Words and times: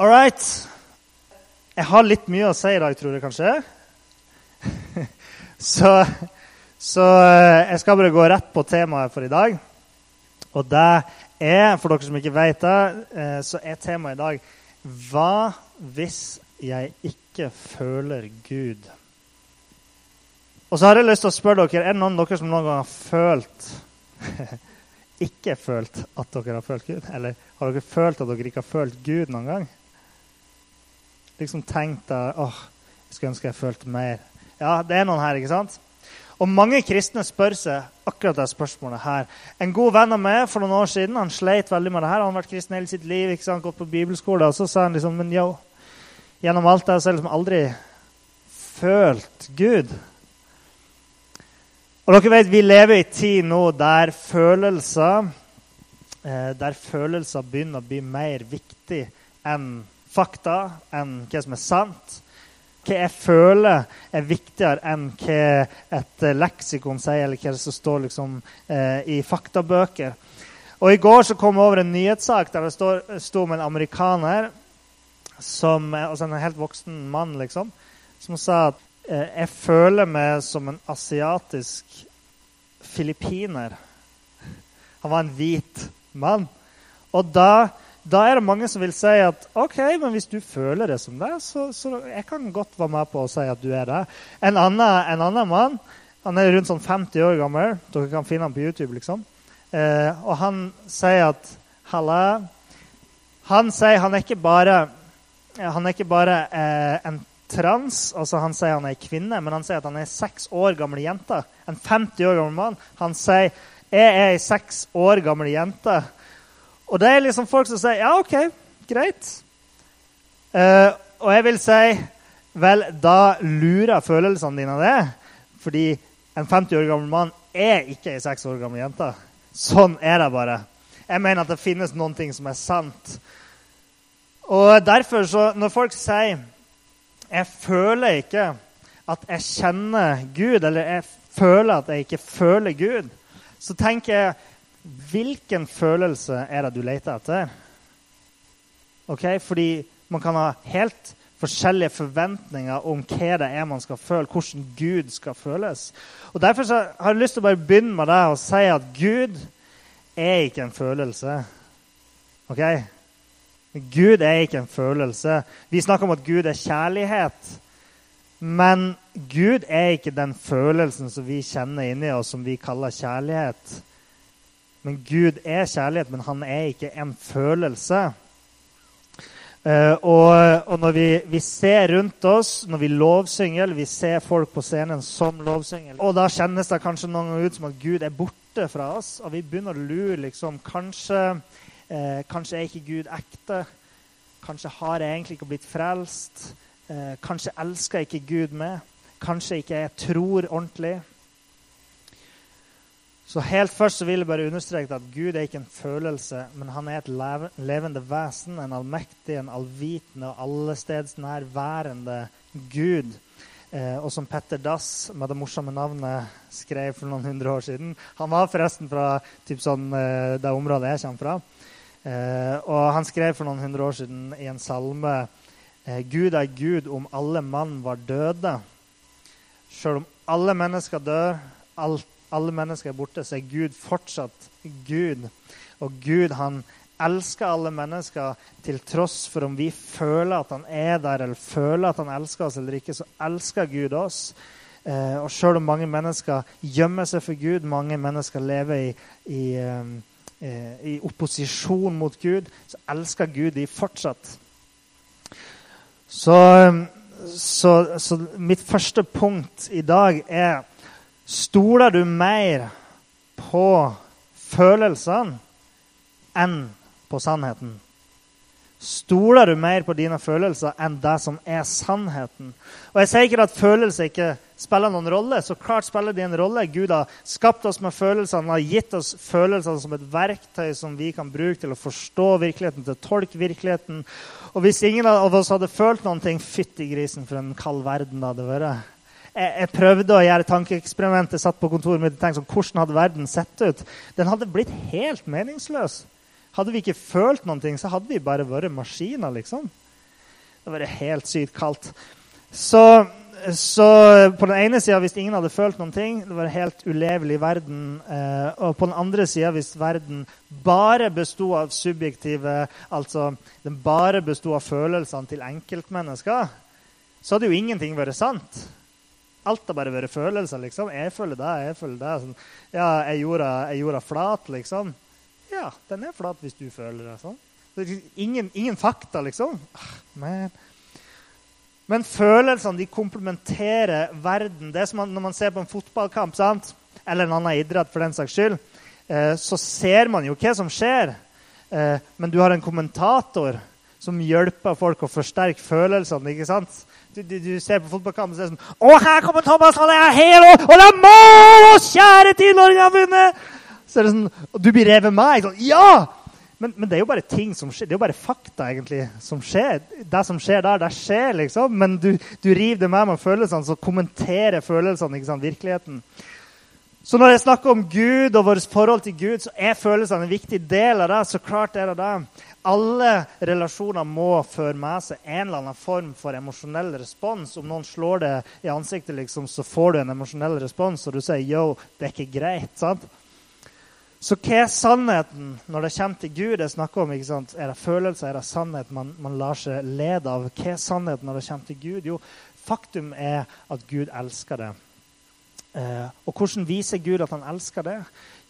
All 0.00 0.08
right. 0.08 0.44
Jeg 1.76 1.84
har 1.84 2.06
litt 2.06 2.28
mye 2.32 2.46
å 2.48 2.54
si 2.56 2.70
i 2.72 2.78
dag, 2.80 2.94
tror 2.96 3.12
jeg 3.12 3.20
kanskje. 3.20 3.50
så, 5.74 5.90
så 6.80 7.08
eh, 7.20 7.72
jeg 7.74 7.82
skal 7.82 7.98
bare 8.00 8.12
gå 8.14 8.24
rett 8.32 8.46
på 8.54 8.62
temaet 8.64 9.12
for 9.12 9.26
i 9.26 9.28
dag. 9.28 9.58
Og 10.56 10.70
det 10.70 10.84
er, 11.36 11.76
for 11.76 11.92
dere 11.92 12.06
som 12.06 12.16
ikke 12.16 12.32
vet 12.32 12.64
det, 12.64 12.78
eh, 13.12 13.34
så 13.44 13.60
er 13.60 13.76
temaet 13.82 14.16
i 14.16 14.20
dag 14.22 14.46
Hva 15.10 15.50
hvis 15.92 16.22
jeg 16.64 16.94
ikke 17.04 17.50
føler 17.52 18.30
Gud? 18.46 18.88
Og 20.70 20.80
så 20.80 20.86
har 20.88 20.96
jeg 21.02 21.10
lyst 21.10 21.26
til 21.26 21.28
å 21.28 21.36
spørre 21.42 21.66
dere, 21.66 21.90
Er 21.90 21.92
det 21.92 22.00
noen 22.00 22.16
av 22.16 22.24
dere 22.24 22.40
som 22.40 22.48
noen 22.48 22.70
gang 22.70 22.80
har 22.80 22.88
følt 22.88 23.68
ikke 25.28 25.58
følt 25.60 26.00
at 26.08 26.32
dere 26.38 26.56
har 26.56 26.64
følt 26.64 26.88
Gud? 26.88 27.12
Eller 27.12 27.36
har 27.60 27.68
dere 27.76 27.84
følt 27.84 28.24
at 28.24 28.32
dere 28.32 28.48
ikke 28.48 28.62
har 28.62 28.70
følt 28.70 28.96
Gud 29.04 29.36
noen 29.36 29.52
gang? 29.52 29.68
Liksom 31.40 31.62
tenkt 31.64 32.10
at 32.12 32.36
åh, 32.38 32.56
jeg 33.08 33.16
skulle 33.16 33.32
ønske 33.32 33.48
jeg 33.48 33.56
følte 33.56 33.88
mer. 33.88 34.20
Ja, 34.60 34.82
det 34.84 34.98
er 34.98 35.06
noen 35.08 35.22
her, 35.22 35.38
ikke 35.40 35.50
sant? 35.50 35.78
Og 36.40 36.48
mange 36.48 36.78
kristne 36.84 37.20
spør 37.24 37.52
seg 37.56 38.08
akkurat 38.08 38.38
det 38.38 38.46
spørsmålet 38.48 39.02
her. 39.04 39.26
En 39.60 39.72
god 39.76 39.92
venn 39.92 40.16
av 40.16 40.20
meg 40.20 40.46
for 40.48 40.64
noen 40.64 40.78
år 40.78 40.88
siden 40.88 41.18
han 41.20 41.32
sleit 41.32 41.68
veldig 41.72 41.92
med 41.92 42.04
det 42.04 42.12
her. 42.12 42.22
Han 42.22 42.32
har 42.32 42.40
vært 42.40 42.52
kristen 42.52 42.76
hele 42.78 42.88
sitt 42.88 43.04
liv, 43.08 43.32
ikke 43.32 43.44
sant? 43.44 43.64
gått 43.64 43.76
på 43.80 43.88
bibelskole. 43.88 44.48
Og 44.48 44.56
så 44.56 44.68
sa 44.68 44.86
han 44.86 44.96
liksom 44.96 45.16
Men 45.20 45.32
yo, 45.34 45.50
gjennom 46.40 46.68
alt 46.70 46.86
det 46.86 46.94
har 46.94 47.02
jeg 47.04 47.18
liksom 47.18 47.34
aldri 47.36 47.60
følt 48.80 49.50
Gud. 49.56 49.92
Og 52.06 52.16
dere 52.16 52.32
vet, 52.32 52.50
Vi 52.50 52.62
lever 52.64 53.02
i 53.02 53.04
tid 53.04 53.44
nå 53.44 53.70
der 53.76 54.10
følelser 54.16 55.28
eh, 56.24 56.52
der 56.56 56.72
følelser 56.72 57.44
begynner 57.44 57.80
å 57.80 57.86
bli 57.86 58.00
mer 58.00 58.44
viktig 58.48 59.04
enn 59.44 59.82
fakta 60.10 60.58
enn 60.94 61.22
hva 61.30 61.42
som 61.44 61.54
er 61.54 61.62
sant. 61.62 62.18
Hva 62.86 62.96
jeg 62.96 63.12
føler, 63.12 63.84
er 64.16 64.26
viktigere 64.26 64.80
enn 64.92 65.10
hva 65.20 65.66
et 66.00 66.24
leksikon 66.36 67.00
sier, 67.02 67.26
eller 67.26 67.40
hva 67.40 67.52
som 67.58 67.76
står 67.76 68.06
liksom, 68.06 68.38
eh, 68.72 69.00
i 69.18 69.20
faktabøker. 69.26 70.16
Og 70.80 70.94
I 70.94 71.00
går 71.00 71.26
så 71.28 71.36
kom 71.36 71.58
jeg 71.58 71.68
over 71.68 71.82
en 71.82 71.92
nyhetssak 71.92 72.52
der 72.54 72.64
det 72.64 73.20
sto 73.20 73.42
om 73.42 73.52
en 73.52 73.66
amerikaner, 73.66 74.48
som, 75.40 75.92
altså 75.94 76.24
en 76.24 76.40
helt 76.40 76.58
voksen 76.60 77.02
mann, 77.12 77.36
liksom, 77.40 77.70
som 78.20 78.36
sa 78.40 78.60
at 78.70 78.80
eh, 79.08 79.28
jeg 79.42 79.52
føler 79.52 80.08
meg 80.08 80.40
som 80.44 80.68
en 80.68 80.80
asiatisk 80.88 82.00
filippiner. 82.84 83.76
Han 85.00 85.12
var 85.12 85.24
en 85.24 85.34
hvit 85.36 85.84
mann. 86.12 86.48
Og 87.12 87.28
da 87.34 87.70
da 88.02 88.22
er 88.26 88.38
det 88.38 88.46
mange 88.46 88.68
som 88.70 88.80
vil 88.80 88.92
si 88.96 89.12
at 89.20 89.46
ok, 89.52 89.76
men 90.00 90.12
hvis 90.14 90.28
du 90.30 90.38
føler 90.40 90.88
det 90.88 91.00
som 91.02 91.18
det, 91.20 91.34
så, 91.44 91.68
så 91.76 91.98
jeg 92.08 92.24
kan 92.28 92.46
godt 92.54 92.78
være 92.80 92.94
med 92.96 93.10
på 93.12 93.24
å 93.24 93.30
si 93.30 93.44
at 93.44 93.60
du 93.60 93.72
er 93.76 93.88
det. 93.88 94.04
En 94.40 94.56
annen, 94.56 94.86
en 95.14 95.24
annen 95.28 95.50
mann 95.50 95.80
han 96.24 96.36
er 96.36 96.50
rundt 96.52 96.68
sånn 96.68 96.82
50 96.84 97.24
år 97.24 97.38
gammel. 97.40 97.78
Dere 97.92 98.10
kan 98.12 98.26
finne 98.28 98.44
ham 98.44 98.54
på 98.56 98.64
YouTube. 98.64 98.92
liksom. 98.96 99.22
Eh, 99.72 100.10
og 100.24 100.36
han 100.40 100.66
sier 100.90 101.30
at 101.30 101.52
Halla 101.92 102.48
Han 103.50 103.70
sier 103.74 103.98
han 103.98 104.14
er 104.14 104.22
ikke 104.22 104.36
bare, 104.38 104.74
han 105.58 105.86
er 105.86 105.94
ikke 105.94 106.06
bare 106.06 106.36
eh, 106.54 107.06
en 107.08 107.16
trans, 107.50 108.12
altså 108.14 108.38
han 108.38 108.54
sier 108.54 108.76
han 108.76 108.86
er 108.86 108.98
kvinne, 109.00 109.40
men 109.42 109.56
han 109.56 109.64
sier 109.66 109.80
at 109.80 109.88
han 109.88 109.98
er 109.98 110.06
seks 110.06 110.46
år 110.54 110.76
gammel 110.78 111.02
jente. 111.02 111.40
En 111.66 111.74
50 111.74 112.28
år 112.30 112.38
gammel 112.38 112.54
mann. 112.54 112.78
Han 113.00 113.16
sier 113.18 113.50
jeg 113.90 114.06
er 114.06 114.28
ei 114.28 114.38
seks 114.38 114.84
år 114.94 115.18
gammel 115.26 115.50
jente. 115.50 115.96
Og 116.90 116.98
det 117.00 117.08
er 117.08 117.22
liksom 117.22 117.46
folk 117.46 117.68
som 117.70 117.78
sier 117.78 118.02
ja, 118.02 118.16
OK, 118.18 118.34
greit. 118.90 119.28
Uh, 120.50 120.90
og 121.22 121.30
jeg 121.34 121.44
vil 121.46 121.58
si 121.62 121.82
vel, 122.58 122.82
da 123.02 123.36
lurer 123.42 124.02
følelsene 124.02 124.58
dine 124.58 124.78
det. 124.80 124.96
Fordi 125.62 125.84
en 126.38 126.46
50 126.46 126.80
år 126.80 126.88
gammel 126.88 127.10
mann 127.10 127.34
er 127.54 127.86
ikke 127.92 128.16
ei 128.16 128.22
6 128.22 128.48
år 128.50 128.58
gammel 128.62 128.82
jente. 128.82 129.12
Sånn 129.54 129.98
er 130.02 130.18
det 130.22 130.30
bare. 130.34 130.58
Jeg 131.06 131.22
mener 131.22 131.44
at 131.44 131.52
det 131.52 131.62
finnes 131.62 131.94
noen 131.94 132.14
ting 132.18 132.34
som 132.34 132.48
er 132.50 132.58
sant. 132.58 133.14
Og 134.50 134.80
derfor, 134.82 135.26
så 135.30 135.52
når 135.54 135.68
folk 135.68 135.92
sier 135.94 136.38
'Jeg 137.30 137.46
føler 137.46 138.08
ikke 138.18 138.54
at 139.08 139.18
jeg 139.28 139.40
kjenner 139.40 140.26
Gud', 140.34 140.64
eller 140.66 140.82
'jeg 140.82 141.04
føler 141.30 141.74
at 141.74 141.88
jeg 141.88 141.98
ikke 141.98 142.18
føler 142.18 142.72
Gud', 142.72 143.08
så 143.60 143.74
tenker 143.74 144.14
jeg 144.14 144.34
Hvilken 144.82 145.66
følelse 145.66 146.46
er 146.48 146.62
det 146.62 146.74
du 146.74 146.82
leter 146.82 147.16
etter? 147.18 147.48
Ok, 149.08 149.40
Fordi 149.40 149.84
man 150.08 150.20
kan 150.20 150.34
ha 150.34 150.52
helt 150.64 151.14
forskjellige 151.40 151.90
forventninger 151.90 152.86
om 152.86 153.00
hva 153.08 153.36
det 153.40 153.48
er 153.48 153.64
man 153.64 153.80
skal 153.80 153.96
føle, 153.96 154.28
hvordan 154.28 154.66
Gud 154.78 155.10
skal 155.10 155.34
føles. 155.34 155.92
Og 156.32 156.40
Derfor 156.40 156.64
har 157.02 157.10
jeg 157.12 157.20
lyst 157.20 157.34
til 157.36 157.42
å 157.42 157.48
bare 157.48 157.56
begynne 157.56 157.94
med 157.96 158.10
det 158.10 158.20
og 158.28 158.38
si 158.38 158.62
at 158.68 158.88
Gud 158.96 159.40
er 160.16 160.46
ikke 160.46 160.66
en 160.66 160.74
følelse. 160.76 161.36
Ok? 162.48 162.60
Gud 163.72 164.20
er 164.20 164.44
ikke 164.44 164.58
en 164.58 164.70
følelse. 164.70 165.42
Vi 165.70 165.80
snakker 165.80 166.06
om 166.06 166.16
at 166.16 166.24
Gud 166.26 166.44
er 166.44 166.58
kjærlighet. 166.58 167.60
Men 168.40 168.96
Gud 169.14 169.64
er 169.68 169.94
ikke 169.96 170.10
den 170.10 170.34
følelsen 170.34 171.10
som 171.10 171.26
vi 171.26 171.42
kjenner 171.44 171.92
inni 171.92 172.10
oss, 172.12 172.32
som 172.32 172.44
vi 172.44 172.56
kaller 172.56 172.90
kjærlighet. 172.90 173.80
Men 174.82 174.96
Gud 175.04 175.40
er 175.44 175.68
kjærlighet, 175.68 176.10
men 176.10 176.24
han 176.24 176.42
er 176.46 176.70
ikke 176.72 176.90
en 176.96 177.12
følelse. 177.14 178.10
Uh, 179.60 179.92
og, 180.08 180.30
og, 180.66 180.78
når 180.80 180.92
vi, 180.96 181.06
vi, 181.28 181.40
ser 181.44 181.90
rundt 181.92 182.24
oss, 182.24 182.64
når 182.64 182.80
vi 182.80 182.88
lovsynger, 182.88 183.74
vi 183.76 183.84
ser 183.84 184.22
folk 184.24 184.54
på 184.54 184.62
scenen 184.64 185.02
som 185.04 185.42
lovsynger 185.44 185.98
Og 186.00 186.14
da 186.16 186.24
kjennes 186.32 186.70
det 186.70 186.78
kanskje 186.80 187.10
noen 187.10 187.28
ganger 187.28 187.44
ut 187.44 187.58
som 187.58 187.66
at 187.68 187.76
Gud 187.82 188.06
er 188.06 188.14
borte 188.22 188.64
fra 188.72 188.86
oss. 188.96 189.18
Og 189.20 189.34
vi 189.34 189.42
begynner 189.44 189.76
å 189.76 189.84
lure 189.84 190.16
liksom, 190.24 190.62
kanskje, 190.64 191.20
uh, 191.92 192.22
kanskje 192.32 192.56
er 192.56 192.70
ikke 192.70 192.86
Gud 192.86 193.12
ekte. 193.18 193.60
Kanskje 194.46 194.72
har 194.78 195.04
jeg 195.04 195.18
egentlig 195.18 195.36
ikke 195.36 195.50
blitt 195.52 195.68
frelst. 195.68 196.46
Uh, 196.88 197.20
kanskje 197.20 197.52
elsker 197.60 198.08
ikke 198.08 198.24
Gud 198.32 198.56
med? 198.56 198.80
Kanskje 199.20 199.60
ikke 199.60 199.84
jeg 199.84 199.96
tror 200.06 200.48
ordentlig. 200.48 201.02
Så 203.30 203.38
helt 203.46 203.70
først 203.70 204.00
så 204.00 204.06
vil 204.08 204.24
jeg 204.24 204.26
bare 204.26 204.48
understreke 204.48 204.96
at 204.96 205.04
Gud 205.14 205.36
er 205.38 205.44
ikke 205.46 205.60
en 205.60 205.68
følelse, 205.70 206.48
men 206.58 206.72
han 206.74 206.88
er 206.90 206.98
et 206.98 207.10
levende 207.62 208.02
vesen, 208.02 208.58
en 208.58 208.74
allmektig, 208.74 209.36
en 209.38 209.52
allvitende 209.54 210.32
og 210.32 210.40
allestedsnærværende 210.48 212.16
Gud. 212.72 213.14
Eh, 213.70 214.02
og 214.02 214.10
som 214.10 214.26
Petter 214.26 214.58
Dass 214.58 215.12
med 215.14 215.30
det 215.30 215.38
morsomme 215.38 215.70
navnet 215.70 216.26
skrev 216.50 216.90
for 216.98 217.06
noen 217.06 217.28
hundre 217.28 217.52
år 217.52 217.62
siden 217.62 217.92
Han 218.18 218.32
var 218.32 218.48
forresten 218.50 218.90
fra 218.90 219.20
sånn, 219.46 219.84
eh, 219.94 220.34
det 220.42 220.50
området 220.50 220.96
jeg 220.96 221.04
kommer 221.04 221.22
fra. 221.22 221.38
Eh, 222.02 222.56
og 222.66 222.92
han 222.98 223.06
skrev 223.06 223.38
for 223.38 223.46
noen 223.46 223.62
hundre 223.62 223.86
år 223.86 224.00
siden 224.02 224.34
i 224.42 224.50
en 224.50 224.58
salme 224.58 225.28
eh, 225.86 226.02
Gud 226.02 226.34
er 226.34 226.50
Gud 226.50 226.90
om 226.90 227.06
alle 227.14 227.46
mann 227.46 227.78
var 227.86 227.94
døde. 227.94 228.58
Sjøl 229.70 230.02
om 230.02 230.14
alle 230.26 230.58
mennesker 230.66 230.98
dør, 230.98 231.38
alt 231.78 232.16
alle 232.32 232.52
mennesker 232.54 232.90
er 232.90 232.96
borte, 232.96 233.24
så 233.24 233.36
er 233.36 233.48
Gud 233.50 233.74
fortsatt 233.76 234.50
Gud. 234.86 235.28
Og 235.80 235.92
Gud 236.04 236.36
han 236.36 236.62
elsker 237.00 237.48
alle 237.48 237.72
mennesker 237.72 238.36
til 238.64 238.80
tross 238.84 239.24
for 239.32 239.46
om 239.46 239.56
vi 239.56 239.70
føler 239.72 240.36
at 240.36 240.52
han 240.52 240.64
er 240.68 240.98
der, 241.00 241.24
eller 241.24 241.38
føler 241.38 241.88
at 241.88 242.00
han 242.02 242.12
elsker 242.12 242.46
oss 242.46 242.58
eller 242.60 242.76
ikke, 242.78 242.94
så 242.94 243.06
elsker 243.24 243.70
Gud 243.70 243.96
oss. 243.96 244.20
Eh, 244.84 245.16
og 245.20 245.30
sjøl 245.32 245.58
om 245.60 245.66
mange 245.68 245.88
mennesker 245.90 246.46
gjemmer 246.60 247.08
seg 247.08 247.24
for 247.24 247.36
Gud, 247.40 247.66
mange 247.68 247.98
mennesker 248.00 248.40
lever 248.40 248.84
i, 248.86 248.92
i, 249.28 249.42
eh, 249.60 250.86
i 250.92 250.94
opposisjon 251.04 251.98
mot 252.00 252.16
Gud, 252.20 252.48
så 252.68 252.80
elsker 252.88 253.28
Gud 253.32 253.56
de 253.56 253.66
fortsatt. 253.68 254.38
Så, 256.10 256.36
så, 257.36 257.74
så 257.98 258.18
mitt 258.36 258.62
første 258.66 259.04
punkt 259.04 259.68
i 259.70 259.82
dag 259.86 260.24
er 260.26 260.64
Stoler 261.30 261.92
du 261.94 262.00
mer 262.04 262.64
på 263.38 263.68
følelsene 264.34 265.38
enn 266.34 266.56
på 267.06 267.20
sannheten? 267.22 267.76
Stoler 268.82 269.46
du 269.46 269.54
mer 269.60 269.84
på 269.86 269.94
dine 269.94 270.18
følelser 270.18 270.74
enn 270.80 270.96
det 270.98 271.14
som 271.22 271.36
er 271.46 271.62
sannheten? 271.68 272.50
Og 272.90 273.00
Jeg 273.04 273.12
sier 273.12 273.28
ikke 273.28 273.46
at 273.46 273.54
følelser 273.54 274.10
ikke 274.10 274.28
spiller 274.58 274.90
noen 274.90 275.06
rolle. 275.12 275.38
Så 275.44 275.54
klart 275.54 275.86
spiller 275.86 276.16
de 276.16 276.26
en 276.26 276.38
rolle. 276.40 276.66
Gud 276.66 276.90
har 276.90 277.06
skapt 277.22 277.68
oss 277.68 277.78
med 277.84 277.94
følelsene, 277.94 278.50
har 278.50 278.66
gitt 278.66 278.96
oss 278.98 279.14
følelsene 279.22 279.84
som 279.84 279.94
et 279.94 280.06
verktøy 280.10 280.72
som 280.74 280.98
vi 280.98 281.12
kan 281.14 281.30
bruke 281.30 281.62
til 281.62 281.76
å 281.76 281.78
forstå 281.78 282.30
virkeligheten, 282.42 282.88
til 282.88 282.96
å 282.96 283.04
tolke 283.06 283.38
virkeligheten. 283.38 284.02
Og 284.56 284.64
hvis 284.66 284.82
ingen 284.82 285.06
av 285.06 285.30
oss 285.30 285.54
hadde 285.54 285.70
følt 285.70 286.02
noen 286.08 286.24
ting, 286.24 286.42
fytti 286.42 286.90
grisen 286.90 287.28
for 287.28 287.38
en 287.38 287.54
kald 287.54 287.86
verden 287.86 288.18
det 288.18 288.32
hadde 288.32 288.48
vært 288.50 288.96
jeg, 289.34 289.50
jeg, 289.62 289.70
prøvde 289.74 290.16
å 290.16 290.22
gjøre 290.24 290.48
tankeeksperimentet. 290.48 291.42
Satt 291.42 291.60
på 291.60 291.70
kontoret 291.72 292.02
mitt 292.02 292.16
og 292.16 292.22
tenkte 292.22 292.40
sånn, 292.40 292.50
hvordan 292.50 292.82
hadde 292.82 292.96
verden 292.96 293.30
sett 293.30 293.62
ut? 293.62 293.84
Den 294.18 294.30
hadde 294.30 294.50
blitt 294.50 294.72
helt 294.92 295.28
meningsløs. 295.30 296.02
Hadde 296.56 296.74
vi 296.74 296.82
ikke 296.82 296.98
følt 296.98 297.46
noen 297.46 297.62
ting, 297.62 297.78
så 297.78 297.92
hadde 297.92 298.10
vi 298.10 298.22
bare 298.22 298.48
vært 298.48 298.74
maskiner. 298.74 299.30
liksom. 299.34 299.70
Det 300.64 300.72
var 300.74 300.86
helt 300.98 301.30
sykt 301.30 301.54
kaldt. 301.56 301.92
Så, 302.50 302.82
så 303.54 303.86
på 304.34 304.48
den 304.50 304.56
ene 304.58 304.80
sida, 304.82 304.98
hvis 305.00 305.14
ingen 305.14 305.36
hadde 305.38 305.52
følt 305.54 305.78
noen 305.78 305.94
ting, 305.94 306.18
det 306.26 306.34
var 306.34 306.48
en 306.48 306.56
helt 306.56 306.82
ulevelig 306.84 307.38
verden. 307.40 307.84
Eh, 308.02 308.50
og 308.66 308.74
på 308.80 308.90
den 308.90 308.98
andre 308.98 309.28
sida, 309.30 309.52
hvis 309.54 309.76
verden 309.78 310.26
bare 310.64 311.12
besto 311.14 311.52
av 311.54 311.70
subjektive 311.74 312.64
Altså 312.90 313.30
den 313.62 313.78
bare 313.84 314.20
besto 314.26 314.56
av 314.58 314.66
følelsene 314.66 315.30
til 315.30 315.46
enkeltmennesker, 315.46 316.50
så 317.22 317.36
hadde 317.36 317.48
jo 317.48 317.56
ingenting 317.56 317.94
vært 317.94 318.18
sant. 318.18 318.64
Alt 319.48 319.68
har 319.70 319.76
bare 319.78 319.92
vært 319.94 320.12
følelser. 320.12 320.58
liksom. 320.58 320.90
Jeg 320.92 321.12
føler 321.12 321.38
det, 321.38 321.52
jeg 321.66 321.76
føler 321.78 322.00
det. 322.00 322.16
Sånn, 322.24 322.34
ja, 322.72 322.88
jeg 323.10 323.22
gjorde, 323.22 323.52
jeg 323.70 323.84
gjorde 323.84 324.02
flat, 324.04 324.50
liksom? 324.56 324.90
Ja, 325.50 325.70
den 325.90 326.04
er 326.04 326.16
flat 326.16 326.42
hvis 326.44 326.58
du 326.58 326.66
føler 326.70 327.04
det. 327.12 327.20
sånn. 327.22 327.38
Ingen, 328.16 328.50
ingen 328.54 328.76
fakta, 328.76 329.22
liksom. 329.24 329.56
Ah, 329.78 329.94
men, 330.20 330.50
men 331.88 332.04
følelsene 332.04 332.82
de 332.82 332.90
komplementerer 332.90 334.12
verden. 334.20 334.74
Det 334.74 334.82
er 334.82 334.90
som 334.90 335.06
når 335.06 335.26
man 335.30 335.36
ser 335.36 335.54
på 335.54 335.62
en 335.62 335.70
fotballkamp 335.70 336.36
sant? 336.36 336.74
eller 337.04 337.24
en 337.24 337.32
annen 337.32 337.58
idrett, 337.58 337.90
for 337.92 338.02
den 338.02 338.14
saks 338.14 338.34
skyld, 338.34 338.58
eh, 339.08 339.34
så 339.40 339.58
ser 339.58 340.10
man 340.12 340.26
jo 340.26 340.36
hva 340.38 340.54
som 340.54 340.70
skjer. 340.70 341.14
Eh, 341.70 341.96
men 342.16 342.30
du 342.30 342.38
har 342.42 342.54
en 342.54 342.62
kommentator 342.62 343.58
som 344.00 344.20
hjelper 344.24 344.78
folk 344.78 345.02
å 345.04 345.10
forsterke 345.10 345.60
følelsene. 345.60 346.32
ikke 346.32 346.48
sant? 346.48 346.78
Du, 347.14 347.20
du, 347.22 347.36
du 347.42 347.54
ser 347.60 347.82
på 347.82 347.90
fotballkampen 347.90 348.36
og 348.36 348.38
ser 348.38 348.52
sånn 348.52 348.86
Å, 348.86 348.98
her 349.02 349.24
kommer 349.24 349.42
Thomas! 349.42 349.76
Han 349.80 349.90
er 349.90 350.14
her! 350.14 350.46
Og, 350.46 350.64
og 350.68 350.76
det 350.78 350.86
er 350.86 351.00
mål! 351.02 351.66
Kjære 351.90 352.36
tid, 352.38 352.54
Norge 352.56 352.80
har 352.84 352.94
vunnet! 352.94 353.44
Så 353.90 354.00
er 354.00 354.06
det 354.06 354.14
sånn, 354.14 354.30
og 354.54 354.62
du 354.62 354.70
blir 354.72 354.86
revet 354.86 355.14
med. 355.14 355.44
Sånn, 355.44 355.60
ja! 355.66 355.90
Men, 356.60 356.74
men, 356.76 356.86
det 356.90 356.98
er 356.98 357.02
jo 357.02 357.08
bare 357.08 357.24
ting 357.24 357.54
som 357.56 357.70
skjer. 357.72 357.88
Det 357.88 357.94
er 357.94 357.96
jo 357.96 358.02
bare 358.02 358.16
fakta 358.16 358.66
egentlig 358.68 359.06
som 359.24 359.40
skjer. 359.42 359.80
Det 360.12 360.20
som 360.28 360.38
skjer 360.40 360.60
der, 360.66 360.82
det 360.82 360.90
skjer, 360.92 361.30
liksom. 361.38 361.78
Men 361.82 361.96
du, 362.00 362.10
du 362.44 362.50
river 362.52 362.82
det 362.82 362.90
med 362.92 363.08
med 363.08 363.22
følelsene, 363.22 363.64
så 363.64 363.78
kommenterer 363.80 364.60
følelsene 364.64 365.16
ikke 365.16 365.30
sant, 365.30 365.46
virkeligheten. 365.48 366.02
Så 367.02 367.16
når 367.16 367.32
jeg 367.32 367.40
snakker 367.46 367.72
om 367.72 367.86
Gud 367.88 368.36
og 368.36 368.44
vårt 368.44 368.68
forhold 368.70 369.00
til 369.00 369.16
Gud, 369.16 369.38
så 369.40 369.50
er 369.56 369.72
følelsene 369.74 370.28
en 370.28 370.30
viktig 370.30 370.60
del 370.70 371.00
av 371.00 371.08
det. 371.08 371.22
Så 371.30 371.40
klart 371.40 371.80
er 371.80 371.88
det 371.90 371.96
det. 371.98 372.44
Alle 372.68 373.24
relasjoner 373.40 374.04
må 374.04 374.42
føre 374.44 374.76
med 374.76 375.00
seg 375.06 375.22
en 375.24 375.46
eller 375.46 375.62
annen 375.62 375.78
form 375.78 376.10
for 376.18 376.36
emosjonell 376.36 376.92
respons. 377.00 377.54
Om 377.56 377.70
noen 377.70 377.86
slår 377.88 378.20
det 378.20 378.34
i 378.66 378.72
ansiktet, 378.72 379.14
liksom, 379.16 379.46
så 379.48 379.64
får 379.64 379.92
du 379.92 380.00
en 380.02 380.12
emosjonell 380.12 380.58
respons, 380.60 381.06
og 381.06 381.16
du 381.16 381.20
sier 381.24 381.40
'yo, 381.40 381.78
det 381.98 382.06
er 382.06 382.12
ikke 382.12 382.38
greit'. 382.38 382.76
sant? 382.76 383.08
Så 384.20 384.36
hva 384.36 384.58
er 384.62 384.66
sannheten 384.68 385.54
når 385.66 385.86
det 385.86 385.94
kommer 385.96 386.16
til 386.20 386.34
Gud? 386.36 386.60
Jeg 386.60 386.70
snakker 386.70 387.02
om, 387.02 387.12
ikke 387.12 387.24
sant? 387.24 387.54
Er 387.56 387.66
det 387.68 387.76
følelser, 387.76 388.28
er 388.28 388.32
det 388.36 388.44
sannhet 388.44 388.90
man, 388.92 389.14
man 389.18 389.38
lar 389.38 389.54
seg 389.54 389.80
lede 389.84 390.28
av? 390.28 390.50
Hva 390.50 390.74
er 390.74 390.76
sannheten 390.76 391.24
når 391.24 391.38
det 391.38 391.48
kommer 391.48 391.64
til 391.64 391.80
Gud? 391.80 392.04
Jo, 392.04 392.20
faktum 392.60 393.14
er 393.16 393.46
at 393.70 393.86
Gud 393.88 394.12
elsker 394.12 394.56
det. 394.60 394.74
Eh, 395.72 396.08
og 396.26 396.34
hvordan 396.34 396.68
viser 396.68 396.98
Gud 396.98 397.24
at 397.24 397.32
han 397.32 397.46
elsker 397.48 397.86
det? 397.86 397.96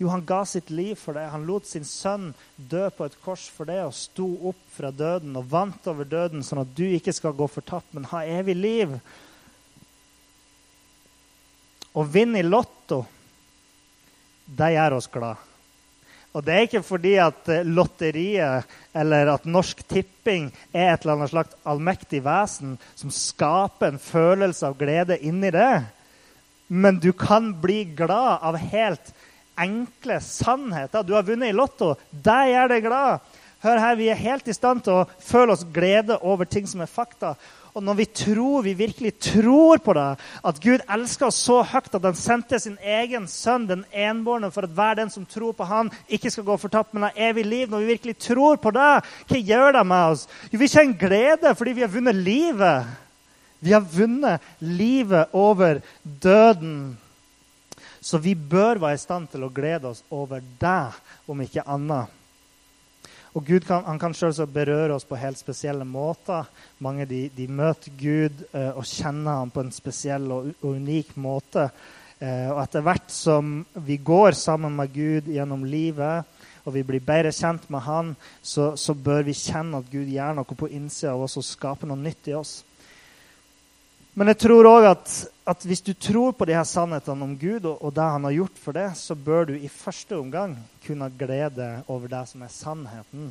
Jo, 0.01 0.09
han 0.09 0.25
ga 0.25 0.45
sitt 0.49 0.71
liv 0.73 0.95
for 0.97 1.19
det. 1.19 1.27
Han 1.29 1.45
lot 1.45 1.67
sin 1.69 1.85
sønn 1.85 2.31
dø 2.57 2.87
på 2.97 3.05
et 3.05 3.19
kors 3.21 3.45
for 3.53 3.69
det 3.69 3.83
og 3.85 3.93
sto 3.93 4.31
opp 4.49 4.63
fra 4.73 4.89
døden 4.97 5.37
og 5.37 5.51
vant 5.53 5.91
over 5.93 6.09
døden, 6.09 6.41
sånn 6.47 6.63
at 6.63 6.73
du 6.73 6.87
ikke 6.89 7.13
skal 7.13 7.37
gå 7.37 7.49
fortapt, 7.53 7.93
men 7.93 8.09
ha 8.09 8.23
evig 8.25 8.57
liv. 8.57 8.97
Å 11.93 12.07
vinne 12.09 12.41
i 12.41 12.47
Lotto, 12.47 13.03
det 14.49 14.73
gjør 14.73 14.97
oss 14.97 15.11
glad. 15.13 15.47
Og 16.31 16.45
det 16.47 16.55
er 16.55 16.67
ikke 16.67 16.85
fordi 16.87 17.17
at 17.19 17.49
eh, 17.51 17.67
lotteriet 17.67 18.75
eller 18.97 19.33
at 19.33 19.47
Norsk 19.51 19.83
Tipping 19.91 20.49
er 20.71 20.93
et 20.93 21.03
eller 21.03 21.17
annet 21.17 21.33
slags 21.33 21.57
allmektig 21.67 22.23
vesen 22.23 22.77
som 22.95 23.11
skaper 23.13 23.91
en 23.91 23.99
følelse 24.03 24.69
av 24.71 24.79
glede 24.79 25.19
inni 25.27 25.51
det. 25.55 25.73
Men 26.71 27.01
du 27.03 27.11
kan 27.13 27.51
bli 27.61 27.83
glad 27.99 28.47
av 28.47 28.61
helt 28.63 29.11
enkle 29.61 30.21
sannheter. 30.25 31.05
Du 31.05 31.15
har 31.17 31.27
vunnet 31.27 31.53
i 31.53 31.57
Lotto. 31.57 31.95
Det 32.11 32.41
gjør 32.51 32.75
deg 32.75 32.85
glad. 32.89 33.31
Hør 33.61 33.79
her, 33.79 33.97
Vi 33.97 34.09
er 34.09 34.17
helt 34.17 34.49
i 34.49 34.57
stand 34.57 34.85
til 34.85 35.03
å 35.03 35.09
føle 35.21 35.53
oss 35.53 35.67
glede 35.69 36.17
over 36.25 36.49
ting 36.49 36.67
som 36.67 36.81
er 36.81 36.89
fakta. 36.89 37.35
Og 37.75 37.83
når 37.85 37.95
vi 38.01 38.05
tror, 38.05 38.63
vi 38.63 38.73
virkelig 38.75 39.13
tror 39.23 39.79
på 39.85 39.93
det, 39.95 40.09
at 40.45 40.61
Gud 40.63 40.83
elsker 40.91 41.29
oss 41.29 41.39
så 41.45 41.61
høyt 41.63 41.93
at 41.95 42.07
han 42.09 42.17
sendte 42.19 42.59
sin 42.59 42.79
egen 42.83 43.29
sønn, 43.31 43.69
den 43.69 43.85
enbårne, 43.93 44.51
for 44.51 44.67
at 44.67 44.75
hver 44.75 44.97
den 44.99 45.13
som 45.13 45.27
tror 45.29 45.53
på 45.55 45.69
han, 45.69 45.91
ikke 46.09 46.33
skal 46.33 46.49
gå 46.49 46.57
fortapt, 46.59 46.95
men 46.95 47.07
har 47.07 47.21
evig 47.31 47.45
liv. 47.47 47.69
Når 47.71 47.85
vi 47.85 47.93
virkelig 47.93 48.17
tror 48.27 48.59
på 48.63 48.73
det, 48.75 48.89
hva 49.29 49.43
gjør 49.53 49.77
det 49.79 49.85
med 49.87 50.17
oss? 50.17 50.27
Jo, 50.51 50.59
vi 50.59 50.71
kjenner 50.73 50.99
glede 50.99 51.55
fordi 51.59 51.77
vi 51.79 51.87
har 51.87 51.93
vunnet 51.93 52.19
livet. 52.19 52.91
Vi 53.61 53.77
har 53.77 53.85
vunnet 53.85 54.51
livet 54.65 55.37
over 55.37 55.85
døden. 56.03 56.97
Så 58.01 58.19
vi 58.19 58.35
bør 58.35 58.81
være 58.81 58.97
i 58.97 59.03
stand 59.03 59.29
til 59.33 59.45
å 59.45 59.53
glede 59.53 59.91
oss 59.91 60.01
over 60.11 60.41
det, 60.61 60.93
om 61.29 61.41
ikke 61.45 61.67
annet. 61.69 62.17
Og 63.37 63.45
Gud 63.47 63.63
kan, 63.63 63.85
han 63.87 64.01
kan 64.01 64.15
selvsagt 64.17 64.51
berøre 64.51 64.97
oss 64.97 65.07
på 65.07 65.19
helt 65.21 65.39
spesielle 65.39 65.85
måter. 65.87 66.49
Mange 66.83 67.07
de, 67.07 67.29
de 67.37 67.47
møter 67.47 67.93
Gud 67.95 68.43
eh, 68.51 68.73
og 68.73 68.89
kjenner 68.89 69.43
ham 69.43 69.53
på 69.55 69.63
en 69.63 69.71
spesiell 69.75 70.27
og, 70.35 70.49
og 70.65 70.81
unik 70.81 71.13
måte. 71.21 71.69
Eh, 72.19 72.49
og 72.51 72.59
etter 72.65 72.83
hvert 72.85 73.13
som 73.15 73.61
vi 73.87 74.01
går 74.03 74.35
sammen 74.39 74.75
med 74.81 74.91
Gud 74.97 75.31
gjennom 75.31 75.63
livet, 75.69 76.27
og 76.67 76.75
vi 76.75 76.83
blir 76.85 77.05
bedre 77.05 77.31
kjent 77.33 77.71
med 77.73 77.85
Han, 77.87 78.11
så, 78.43 78.73
så 78.77 78.97
bør 78.99 79.23
vi 79.29 79.37
kjenne 79.37 79.79
at 79.79 79.93
Gud 79.93 80.11
gjør 80.11 80.35
noe 80.41 80.59
på 80.59 80.69
innsida 80.75 81.15
av 81.15 81.25
oss 81.29 81.39
og 81.41 81.47
skaper 81.47 81.89
noe 81.89 82.03
nytt 82.03 82.33
i 82.33 82.37
oss. 82.37 82.59
Men 84.19 84.33
jeg 84.33 84.41
tror 84.43 84.67
òg 84.67 84.87
at, 84.89 85.13
at, 85.47 85.67
hvis 85.67 85.85
du 85.87 85.93
tror 85.95 86.33
på 86.35 86.47
de 86.49 86.57
her 86.57 86.67
sannhetene 86.67 87.27
om 87.27 87.37
Gud 87.39 87.67
og, 87.69 87.77
og, 87.79 87.93
det 87.95 88.07
han 88.15 88.27
har 88.27 88.35
gjort 88.35 88.57
for 88.59 88.77
det, 88.77 88.89
så 88.99 89.15
bør 89.15 89.53
du 89.53 89.55
i 89.55 89.71
første 89.71 90.19
omgang 90.19 90.57
kunne 90.87 91.11
glede 91.19 91.69
over 91.87 92.11
det 92.11 92.25
som 92.33 92.43
er 92.43 92.51
sannheten. 92.55 93.31